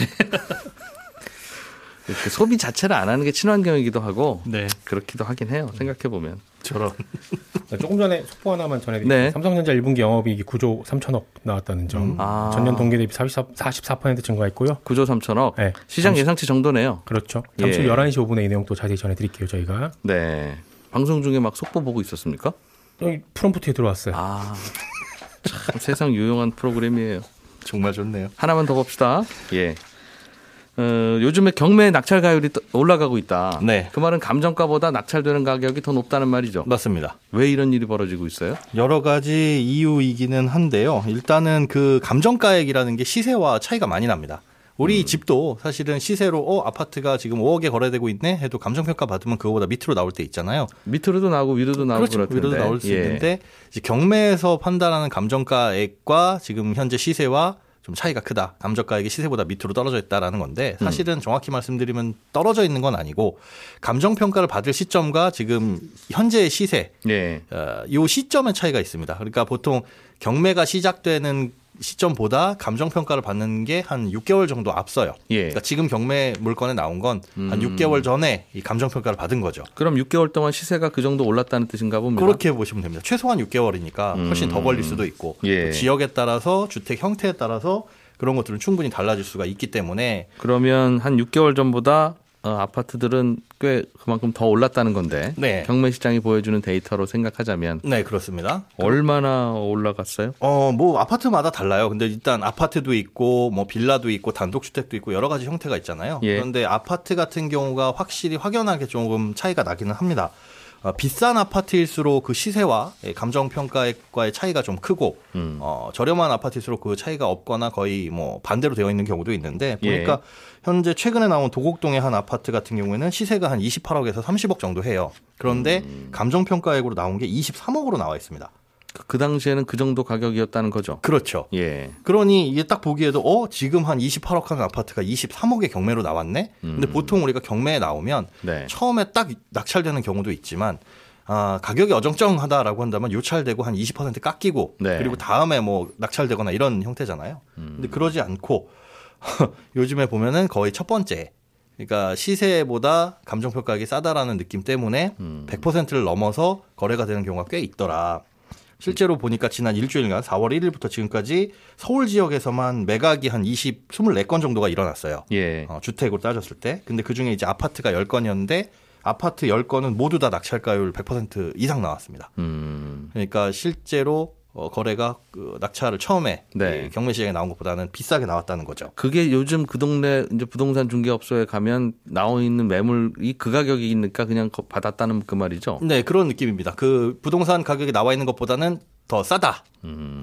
그 2.07 2.29
소비 2.29 2.59
자체를 2.59 2.95
안 2.95 3.09
하는 3.09 3.25
게 3.25 3.33
친환경이기도 3.33 3.99
하고 4.01 4.43
네. 4.45 4.67
그렇기도 4.85 5.25
하긴 5.25 5.49
해요. 5.49 5.71
생각해 5.79 6.01
보면. 6.11 6.39
저런. 6.63 6.93
네, 7.71 7.79
조금 7.79 7.97
전에 7.97 8.23
속보 8.27 8.53
하나만 8.53 8.83
전해드릴게요. 8.83 9.19
네. 9.19 9.31
삼성전자 9.31 9.73
1분기 9.73 10.01
영업이익이 10.01 10.43
9조 10.43 10.85
3천억 10.85 11.25
나왔다는 11.43 11.89
점. 11.89 12.17
아. 12.19 12.51
전년 12.53 12.77
동기 12.77 12.99
대비 12.99 13.15
44, 13.15 13.45
44% 13.55 14.23
증가했고요. 14.23 14.77
9조 14.85 15.07
3천억. 15.07 15.55
네. 15.57 15.73
시장 15.87 16.13
잠시- 16.13 16.21
예상치 16.21 16.45
정도네요. 16.47 17.01
그렇죠. 17.07 17.43
잠시 17.59 17.81
예. 17.81 17.85
후 17.87 17.91
11시 17.95 18.17
5분에 18.19 18.45
이 18.45 18.49
내용 18.49 18.67
또 18.67 18.75
자세히 18.75 18.99
전해드릴게요. 18.99 19.47
저희가. 19.49 19.93
네. 20.03 20.59
방송 20.91 21.23
중에 21.23 21.39
막 21.41 21.57
속보 21.57 21.83
보고 21.83 22.03
있었습니까? 22.03 22.53
여기 23.01 23.21
프롬프트에 23.33 23.73
들어왔어요. 23.73 24.15
아. 24.15 24.55
참 25.45 25.79
세상 25.79 26.13
유용한 26.15 26.51
프로그램이에요. 26.51 27.21
정말 27.65 27.93
좋네요. 27.93 28.29
하나만 28.37 28.67
더 28.67 28.75
봅시다. 28.75 29.23
예. 29.53 29.75
어, 30.77 30.83
요즘에 31.21 31.53
경매 31.53 31.91
낙찰 31.93 32.21
가율이 32.21 32.49
또 32.49 32.61
올라가고 32.73 33.17
있다. 33.17 33.61
네. 33.63 33.89
그 33.93 34.01
말은 34.01 34.19
감정가보다 34.19 34.91
낙찰되는 34.91 35.45
가격이 35.45 35.83
더 35.83 35.93
높다는 35.93 36.27
말이죠. 36.29 36.65
맞습니다. 36.67 37.17
왜 37.31 37.49
이런 37.49 37.73
일이 37.73 37.87
벌어지고 37.87 38.27
있어요? 38.27 38.57
여러 38.75 39.01
가지 39.01 39.63
이유이기는 39.63 40.49
한데요. 40.49 41.05
일단은 41.07 41.69
그 41.69 42.01
감정가액이라는 42.03 42.97
게 42.97 43.05
시세와 43.05 43.61
차이가 43.61 43.87
많이 43.87 44.07
납니다. 44.09 44.43
우리 44.77 45.05
집도 45.07 45.59
사실은 45.63 45.99
시세로 46.01 46.41
어 46.41 46.63
아파트가 46.67 47.17
지금 47.17 47.39
5억에 47.39 47.71
거래되고 47.71 48.09
있네 48.09 48.39
해도 48.39 48.59
감정평가 48.59 49.07
받으면 49.07 49.39
그거보다 49.39 49.67
밑으로 49.67 49.95
나올 49.95 50.11
때 50.11 50.23
있잖아요. 50.25 50.67
밑으로도 50.85 51.29
나오고 51.29 51.53
위로도 51.53 51.85
나오고 51.85 52.01
그렇죠. 52.01 52.27
그럴. 52.27 52.37
위로도 52.37 52.57
나올 52.57 52.81
수 52.81 52.93
예. 52.93 53.03
있는데 53.03 53.39
이제 53.69 53.81
경매에서 53.81 54.59
판단하는 54.59 55.09
감정가액과 55.09 56.41
지금 56.43 56.75
현재 56.75 56.97
시세와 56.97 57.57
좀 57.83 57.95
차이가 57.95 58.21
크다. 58.21 58.55
감정가액이 58.61 59.11
시세보다 59.11 59.45
밑으로 59.45 59.75
떨어져 59.75 59.99
있다라는 59.99 60.39
건데 60.39 60.77
음. 60.81 60.85
사실은 60.87 61.21
정확히 61.21 61.51
말씀드리면 61.51 62.15
떨어져 62.33 62.65
있는 62.65 62.81
건 62.81 62.97
아니고 62.97 63.39
감정 63.81 64.15
평가를 64.15 64.49
받을 64.49 64.73
시점과 64.73 65.31
지금 65.31 65.79
현재의 66.11 66.49
시세 66.51 66.93
예. 67.09 67.43
어, 67.51 67.85
요 67.93 68.07
시점의 68.07 68.55
차이가 68.55 68.81
있습니다. 68.81 69.15
그러니까 69.15 69.45
보통 69.45 69.83
경매가 70.19 70.65
시작되는 70.65 71.53
시점보다 71.81 72.55
감정 72.59 72.89
평가를 72.89 73.23
받는 73.23 73.65
게 73.65 73.83
한 73.87 74.11
6개월 74.11 74.49
정도 74.49 74.73
앞서요. 74.73 75.15
예. 75.31 75.37
그러니까 75.39 75.61
지금 75.61 75.89
경매 75.89 76.33
물건에 76.41 76.75
나온 76.75 76.99
건한 77.01 77.23
음. 77.37 77.51
6개월 77.51 78.03
전에 78.03 78.47
이 78.55 78.61
감정 78.61 78.89
평가를 78.89 79.17
받은 79.17 79.41
거죠. 79.41 79.63
그럼 79.75 79.97
6개월 79.97 80.33
동안 80.33 80.53
시세가 80.53 80.89
그 80.91 81.03
정도 81.03 81.25
올랐다는 81.25 81.67
뜻인가 81.67 82.01
봅니다. 82.01 82.25
그렇게 82.25 82.53
보시면 82.53 82.83
됩니다. 82.83 83.03
최소한 83.05 83.39
6개월이니까 83.39 84.27
훨씬 84.29 84.49
더 84.49 84.63
걸릴 84.63 84.83
수도 84.85 85.05
있고 85.05 85.37
음. 85.45 85.49
예. 85.49 85.67
또 85.67 85.73
지역에 85.73 86.09
따라서 86.09 86.69
주택 86.69 87.03
형태에 87.03 87.33
따라서 87.33 87.85
그런 88.17 88.37
것들은 88.37 88.59
충분히 88.61 88.91
달라질 88.91 89.25
수가 89.25 89.45
있기 89.45 89.71
때문에 89.71 90.29
그러면 90.39 90.99
한 90.99 91.17
6개월 91.17 91.57
전보다 91.57 92.15
어, 92.45 92.51
아파트들은 92.51 93.39
꽤 93.59 93.83
그만큼 94.03 94.33
더 94.33 94.47
올랐다는 94.47 94.93
건데 94.93 95.33
네. 95.37 95.65
경매 95.67 95.91
시장이 95.91 96.21
보여주는 96.21 96.61
데이터로 96.61 97.07
생각하자면 97.07 97.81
네 97.85 98.03
그렇습니다. 98.03 98.65
얼마나 98.77 99.53
올라갔어요? 99.53 100.35
어, 100.41 100.71
뭐 100.73 100.99
아파트마다 100.99 101.51
달라요. 101.51 101.89
근데 101.89 102.07
일단 102.07 102.43
아파트도 102.43 102.93
있고 102.95 103.51
뭐 103.51 103.67
빌라도 103.67 104.11
있고 104.11 104.33
단독주택도 104.33 104.97
있고 104.97 105.15
여러 105.15 105.29
가지 105.29 105.47
형태가 105.47 105.77
있잖아요. 105.79 106.21
예. 106.23 106.35
그런데 106.35 106.65
아파트 106.67 107.17
같은 107.17 107.49
경우가 107.49 107.95
확실히 107.97 108.37
확연하게 108.37 108.87
조금 108.87 109.35
차이가 109.35 109.63
나기는 109.63 109.95
합니다. 109.95 110.31
어, 110.85 110.93
비싼 110.93 111.39
아파트일수록 111.39 112.25
그 112.25 112.35
시세와 112.35 112.93
감정 113.15 113.49
평가액과의 113.49 114.33
차이가 114.33 114.61
좀 114.61 114.77
크고 114.77 115.17
음. 115.35 115.59
어, 115.61 115.91
저렴한 115.95 116.31
아파트일수록 116.31 116.83
그 116.83 116.95
차이가 116.95 117.27
없거나 117.27 117.71
거의 117.71 118.11
뭐 118.11 118.41
반대로 118.43 118.75
되어 118.75 118.91
있는 118.91 119.07
경우도 119.07 119.33
있는데 119.33 119.79
예. 119.83 119.91
보니까 119.91 120.21
현재 120.63 120.93
최근에 120.93 121.27
나온 121.27 121.51
도곡동의 121.51 122.01
한 122.01 122.15
아파트 122.15 122.53
같은 122.53 122.77
경우에는 122.77 123.11
시세가 123.11 123.51
한 123.51 123.61
28억에서 123.61 124.23
30억 124.23 124.59
정도 124.59 124.85
해요. 124.85 125.11
그런데 125.39 125.83
음. 125.87 126.09
감정 126.13 126.45
평가액으로 126.45 126.95
나온 126.95 127.17
게 127.17 127.27
23억으로 127.27 127.97
나와 127.97 128.17
있습니다. 128.17 128.51
그, 128.95 129.05
그 129.07 129.19
당시에는 129.19 129.67
그 129.67 129.77
정도 129.77 130.05
가격이었다는 130.05 130.71
거죠. 130.71 131.01
그렇죠. 131.03 131.49
예. 131.53 131.91
그러니 132.05 132.49
이게 132.49 132.63
딱 132.63 132.81
보기에도 132.81 133.21
어 133.21 133.49
지금 133.49 133.85
한 133.85 133.99
28억 133.99 134.47
하는 134.47 134.63
아파트가 134.63 135.03
23억의 135.03 135.71
경매로 135.71 136.03
나왔네. 136.03 136.53
근데 136.61 136.87
보통 136.87 137.23
우리가 137.25 137.41
경매에 137.41 137.81
나오면 137.81 138.29
네. 138.43 138.67
처음에 138.69 139.11
딱 139.13 139.29
낙찰되는 139.51 140.01
경우도 140.01 140.31
있지만 140.31 140.79
아 141.27 141.59
가격이 141.63 141.93
어정쩡하다라고 141.93 142.83
한다면 142.83 143.11
요찰되고 143.11 143.63
한 143.65 143.75
20% 143.75 144.21
깎이고 144.21 144.77
네. 144.79 144.99
그리고 144.99 145.17
다음에 145.17 145.59
뭐 145.61 145.91
낙찰되거나 145.97 146.53
이런 146.53 146.83
형태잖아요. 146.83 147.41
근데 147.57 147.89
그러지 147.89 148.21
않고 148.21 148.69
요즘에 149.75 150.07
보면은 150.07 150.47
거의 150.47 150.71
첫 150.71 150.87
번째 150.87 151.33
그러니까 151.77 152.15
시세보다 152.15 153.19
감정평가액이 153.25 153.87
싸다라는 153.87 154.37
느낌 154.37 154.63
때문에 154.63 155.17
100%를 155.19 156.05
넘어서 156.05 156.63
거래가 156.77 157.07
되는 157.07 157.25
경우가 157.25 157.47
꽤 157.51 157.59
있더라. 157.59 158.23
실제로 158.79 159.17
보니까 159.19 159.49
지난 159.49 159.77
일주일간 159.77 160.23
4월 160.23 160.59
1일부터 160.59 160.91
지금까지 160.91 161.53
서울 161.77 162.07
지역에서만 162.07 162.87
매각이 162.87 163.29
한 163.29 163.45
20, 163.45 163.89
24건 163.89 164.41
정도가 164.43 164.69
일어났어요. 164.69 165.25
예. 165.33 165.67
어, 165.69 165.79
주택으로 165.83 166.21
따졌을 166.21 166.57
때. 166.57 166.83
근데 166.85 167.03
그 167.03 167.15
중에 167.15 167.33
이제 167.33 167.47
아파트가 167.47 167.93
10건이었는데 167.93 168.69
아파트 169.03 169.47
10건은 169.47 169.95
모두 169.95 170.19
다 170.19 170.31
낙찰가율 170.31 170.93
100% 170.93 171.53
이상 171.57 171.83
나왔습니다. 171.83 172.31
음. 172.39 173.11
그러니까 173.13 173.53
실제로 173.53 174.35
어, 174.57 174.71
거래가 174.71 175.17
그 175.33 175.57
낙찰을 175.61 175.99
처음에 175.99 176.45
네. 176.55 176.85
이 176.87 176.91
경매 176.91 177.13
시장에 177.13 177.33
나온 177.33 177.49
것보다는 177.49 177.91
비싸게 177.91 178.25
나왔다는 178.25 178.65
거죠. 178.65 178.93
그게 178.95 179.33
요즘 179.33 179.67
그 179.67 179.79
동네 179.79 180.25
이제 180.33 180.45
부동산 180.45 180.89
중개업소에 180.89 181.45
가면 181.45 181.95
나와 182.05 182.41
있는 182.41 182.69
매물이 182.69 183.33
그 183.37 183.51
가격이니까 183.51 184.25
그냥 184.27 184.51
거- 184.51 184.63
받았다는 184.63 185.25
그 185.27 185.35
말이죠. 185.35 185.81
네, 185.83 186.03
그런 186.03 186.29
느낌입니다. 186.29 186.75
그 186.77 187.19
부동산 187.21 187.65
가격이 187.65 187.91
나와 187.91 188.13
있는 188.13 188.27
것보다는 188.27 188.79
더 189.09 189.23
싸다. 189.25 189.65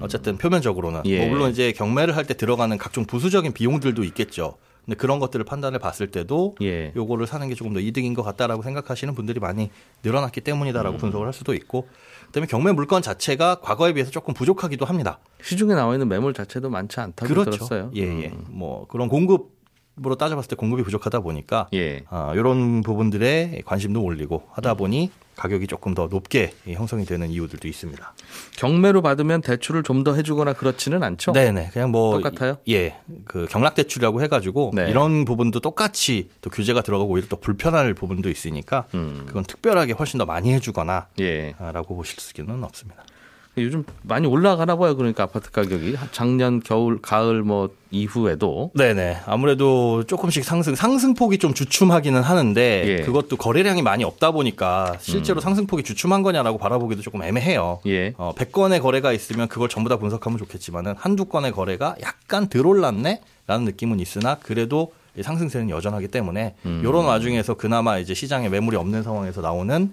어쨌든 0.00 0.38
표면적으로는. 0.38 1.02
예. 1.04 1.18
뭐 1.20 1.28
물론 1.28 1.50
이제 1.50 1.70
경매를 1.72 2.16
할 2.16 2.24
때 2.26 2.34
들어가는 2.34 2.76
각종 2.78 3.04
부수적인 3.04 3.52
비용들도 3.52 4.02
있겠죠. 4.04 4.56
근데 4.84 4.96
그런 4.96 5.20
것들을 5.20 5.44
판단을 5.44 5.78
봤을 5.78 6.10
때도 6.10 6.56
예. 6.62 6.92
요거를 6.96 7.28
사는 7.28 7.46
게 7.48 7.54
조금 7.54 7.72
더 7.72 7.78
이득인 7.78 8.14
것 8.14 8.22
같다라고 8.24 8.62
생각하시는 8.64 9.14
분들이 9.14 9.38
많이 9.38 9.70
늘어났기 10.02 10.40
때문이다라고 10.40 10.96
분석을 10.96 11.26
할 11.26 11.32
수도 11.32 11.54
있고 11.54 11.86
그다음에 12.32 12.46
경매 12.46 12.72
물건 12.72 13.02
자체가 13.02 13.56
과거에 13.56 13.92
비해서 13.92 14.10
조금 14.10 14.32
부족하기도 14.32 14.86
합니다. 14.86 15.18
시중에 15.42 15.74
나와 15.74 15.92
있는 15.92 16.08
매물 16.08 16.32
자체도 16.32 16.70
많지 16.70 16.98
않다고 16.98 17.28
그렇죠. 17.28 17.50
들었어요. 17.50 17.90
예, 17.94 18.00
예. 18.00 18.28
음. 18.28 18.46
뭐 18.48 18.86
그런 18.88 19.08
공급 19.08 19.52
으로 20.02 20.14
따져봤을 20.14 20.48
때 20.48 20.56
공급이 20.56 20.82
부족하다 20.84 21.20
보니까 21.20 21.68
예. 21.74 22.02
아, 22.08 22.32
이런 22.34 22.80
부분들에 22.80 23.60
관심도 23.66 24.02
올리고 24.02 24.44
하다 24.52 24.72
보니 24.72 25.10
가격이 25.36 25.66
조금 25.66 25.94
더 25.94 26.08
높게 26.08 26.52
형성이 26.66 27.04
되는 27.04 27.30
이유들도 27.30 27.66
있습니다. 27.66 28.14
경매로 28.56 29.02
받으면 29.02 29.40
대출을 29.40 29.82
좀 29.82 30.02
더 30.02 30.14
해주거나 30.14 30.54
그렇지는 30.54 31.02
않죠. 31.04 31.30
네네. 31.32 31.70
그냥 31.72 31.92
뭐 31.92 32.18
똑같아요? 32.20 32.56
예, 32.68 32.96
그 33.24 33.46
경락 33.48 33.76
대출이라고 33.76 34.20
해가지고 34.22 34.72
네. 34.74 34.90
이런 34.90 35.24
부분도 35.24 35.60
똑같이 35.60 36.28
또 36.40 36.50
규제가 36.50 36.82
들어가고 36.82 37.08
오히려 37.12 37.28
또 37.28 37.36
불편할 37.36 37.94
부분도 37.94 38.28
있으니까 38.28 38.86
음. 38.94 39.22
그건 39.28 39.44
특별하게 39.44 39.92
훨씬 39.92 40.18
더 40.18 40.24
많이 40.26 40.52
해주거나 40.54 41.06
예. 41.20 41.54
아, 41.60 41.70
라고 41.70 41.94
보실 41.94 42.18
수는 42.18 42.64
없습니다. 42.64 43.04
요즘 43.58 43.84
많이 44.02 44.26
올라가나 44.26 44.76
봐요. 44.76 44.96
그러니까 44.96 45.24
아파트 45.24 45.50
가격이 45.50 45.96
작년 46.12 46.60
겨울 46.60 47.00
가을 47.02 47.42
뭐 47.42 47.70
이후에도 47.90 48.70
네네. 48.74 49.18
아무래도 49.26 50.04
조금씩 50.04 50.44
상승, 50.44 50.74
상승폭이 50.74 51.36
좀 51.38 51.52
주춤하기는 51.52 52.22
하는데 52.22 52.82
예. 52.86 52.96
그것도 53.02 53.36
거래량이 53.36 53.82
많이 53.82 54.04
없다 54.04 54.30
보니까 54.30 54.96
실제로 55.00 55.40
상승폭이 55.40 55.82
주춤한 55.82 56.22
거냐라고 56.22 56.56
바라보기도 56.56 57.02
조금 57.02 57.22
애매해요. 57.22 57.80
예. 57.86 58.14
어, 58.16 58.32
100건의 58.34 58.80
거래가 58.80 59.12
있으면 59.12 59.48
그걸 59.48 59.68
전부 59.68 59.90
다 59.90 59.98
분석하면 59.98 60.38
좋겠지만은 60.38 60.94
한두 60.96 61.26
건의 61.26 61.52
거래가 61.52 61.94
약간 62.00 62.48
덜 62.48 62.66
올랐네? 62.66 63.20
라는 63.46 63.66
느낌은 63.66 64.00
있으나 64.00 64.36
그래도 64.36 64.92
이 65.16 65.22
상승세는 65.22 65.68
여전하기 65.68 66.08
때문에 66.08 66.54
이런 66.64 67.04
와중에서 67.04 67.54
그나마 67.54 67.98
이제 67.98 68.14
시장에 68.14 68.48
매물이 68.48 68.76
없는 68.78 69.02
상황에서 69.02 69.42
나오는 69.42 69.92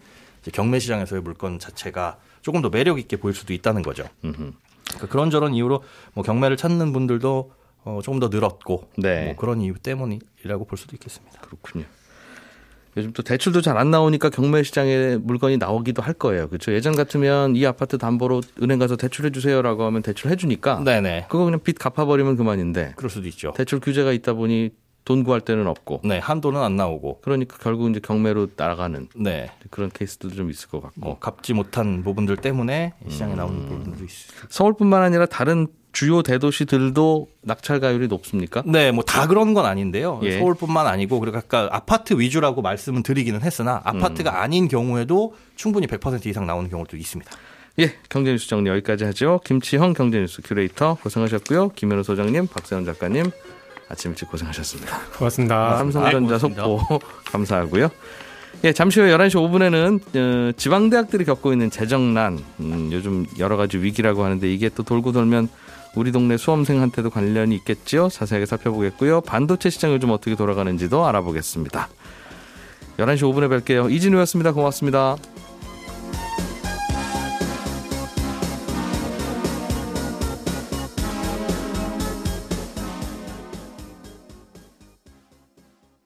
경매 0.54 0.80
시장에서의 0.80 1.22
물건 1.22 1.60
자체가 1.60 2.15
조금 2.41 2.62
더 2.62 2.69
매력 2.69 2.99
있게 2.99 3.17
보일 3.17 3.36
수도 3.36 3.54
있다는 3.54 3.82
거죠. 3.82 4.04
그러니까 4.21 5.08
그런저런 5.10 5.54
이유로 5.54 5.84
뭐 6.13 6.23
경매를 6.23 6.58
찾는 6.58 6.93
분들도 6.93 7.52
어, 7.86 7.99
조금 8.04 8.19
더 8.19 8.28
늘었고 8.28 8.89
네. 8.97 9.25
뭐 9.25 9.36
그런 9.36 9.62
이유 9.62 9.73
때문이라고 9.75 10.65
볼 10.65 10.78
수도 10.78 10.95
있겠습니다. 10.95 11.39
그렇군요. 11.41 11.86
요즘 12.97 13.13
또 13.13 13.21
대출도 13.23 13.62
잘 13.62 13.78
안 13.78 13.91
나오니까 13.91 14.30
경매 14.30 14.63
시장에 14.63 15.15
물건이 15.17 15.58
나오기도 15.58 16.02
할 16.02 16.13
거예요. 16.13 16.47
그렇죠. 16.49 16.73
예전 16.73 16.95
같으면 16.95 17.56
이 17.56 17.65
아파트 17.65 17.97
담보로 17.97 18.41
은행 18.62 18.80
가서 18.80 18.97
대출해 18.97 19.30
주세요라고 19.30 19.84
하면 19.86 20.02
대출해 20.02 20.36
주니까 20.36 20.84
네네. 20.84 21.28
그거 21.30 21.45
그냥 21.45 21.60
빚 21.63 21.78
갚아 21.78 22.06
버리면 22.06 22.36
그만인데 22.36 22.93
그럴 22.97 23.10
수도 23.10 23.28
있죠. 23.28 23.54
대출 23.56 23.80
규제가 23.80 24.12
있다 24.12 24.34
보니 24.34 24.71
돈 25.06 25.24
구할 25.24 25.42
데는 25.42 25.66
없고 25.68 26.02
네, 26.04 26.20
한도는 26.20 26.62
안 26.62 26.76
나오고. 26.76 27.22
그러니까 27.22 27.58
결국 27.60 27.90
이제 27.90 28.00
경매로 28.00 28.50
나가는 28.56 29.08
네. 29.16 29.50
그런 29.72 29.90
케이스들도 29.90 30.36
좀 30.36 30.50
있을 30.52 30.70
것 30.70 30.82
같고 30.82 31.00
뭐 31.00 31.20
갚지 31.20 31.54
못한 31.54 32.04
부분들 32.04 32.38
때문에 32.38 32.94
시장에 33.08 33.34
나오는 33.36 33.68
부분도 33.68 34.04
있습니다. 34.04 34.48
서울뿐만 34.50 35.02
아니라 35.02 35.26
다른 35.26 35.68
주요 35.92 36.22
대도시들도 36.22 37.28
낙찰 37.42 37.80
가율이 37.80 38.08
높습니까? 38.08 38.62
네, 38.68 38.92
뭐 38.92 39.04
다 39.04 39.26
그런 39.26 39.56
건 39.56 39.66
아닌데요. 39.66 40.20
예. 40.22 40.38
서울뿐만 40.38 40.86
아니고 40.86 41.20
그리고 41.20 41.38
아까 41.38 41.68
아파트 41.72 42.14
위주라고 42.14 42.62
말씀은 42.62 43.02
드리기는 43.02 43.42
했으나 43.42 43.82
아파트가 43.84 44.42
아닌 44.44 44.68
경우에도 44.68 45.34
충분히 45.56 45.88
100% 45.88 46.28
이상 46.28 46.46
나오는 46.46 46.70
경우도 46.70 46.96
있습니다. 46.96 47.32
예, 47.80 47.96
경제뉴스 48.10 48.48
정리 48.48 48.70
여기까지 48.70 49.06
하죠. 49.06 49.40
김치형 49.46 49.94
경제뉴스 49.94 50.44
큐레이터 50.44 50.98
고생하셨고요. 51.02 51.70
김현우 51.70 52.04
소장님, 52.04 52.48
박세현 52.48 52.86
작가님 52.86 53.32
아침 53.89 54.12
일찍 54.12 54.30
고생하셨습니다. 54.30 54.99
고맙습니다. 55.17 55.78
삼성전자 55.78 56.38
속보 56.38 56.99
감사하고요. 57.32 57.89
예, 58.65 58.73
잠시 58.73 58.99
후 58.99 59.08
11시 59.08 59.36
5분에는 59.36 60.49
어, 60.49 60.52
지방대학들이 60.56 61.25
겪고 61.25 61.54
있는 61.54 61.69
재정난, 61.69 62.39
음, 62.60 62.89
요즘 62.91 63.25
여러 63.39 63.58
가지 63.58 63.78
위기라고 63.78 64.23
하는데 64.23 64.52
이게 64.52 64.69
또 64.69 64.84
돌고 64.84 65.12
돌면 65.13 65.47
우리 65.95 66.12
동네 66.12 66.38
수험생한테도 66.38 67.10
관련이 67.10 67.56
있겠죠. 67.56 68.10
자세하게 68.10 68.45
살펴보겠고요. 68.45 69.21
반도체 69.21 69.69
시장 69.69 69.91
요즘 69.93 70.12
어떻게 70.12 70.36
돌아가는지도 70.36 71.06
알아보겠습니다. 71.08 71.88
11시 72.97 73.21
5분에 73.21 73.63
뵐게요. 73.63 73.91
이진우였습니다. 73.91 74.52
고맙습니다. 74.52 75.15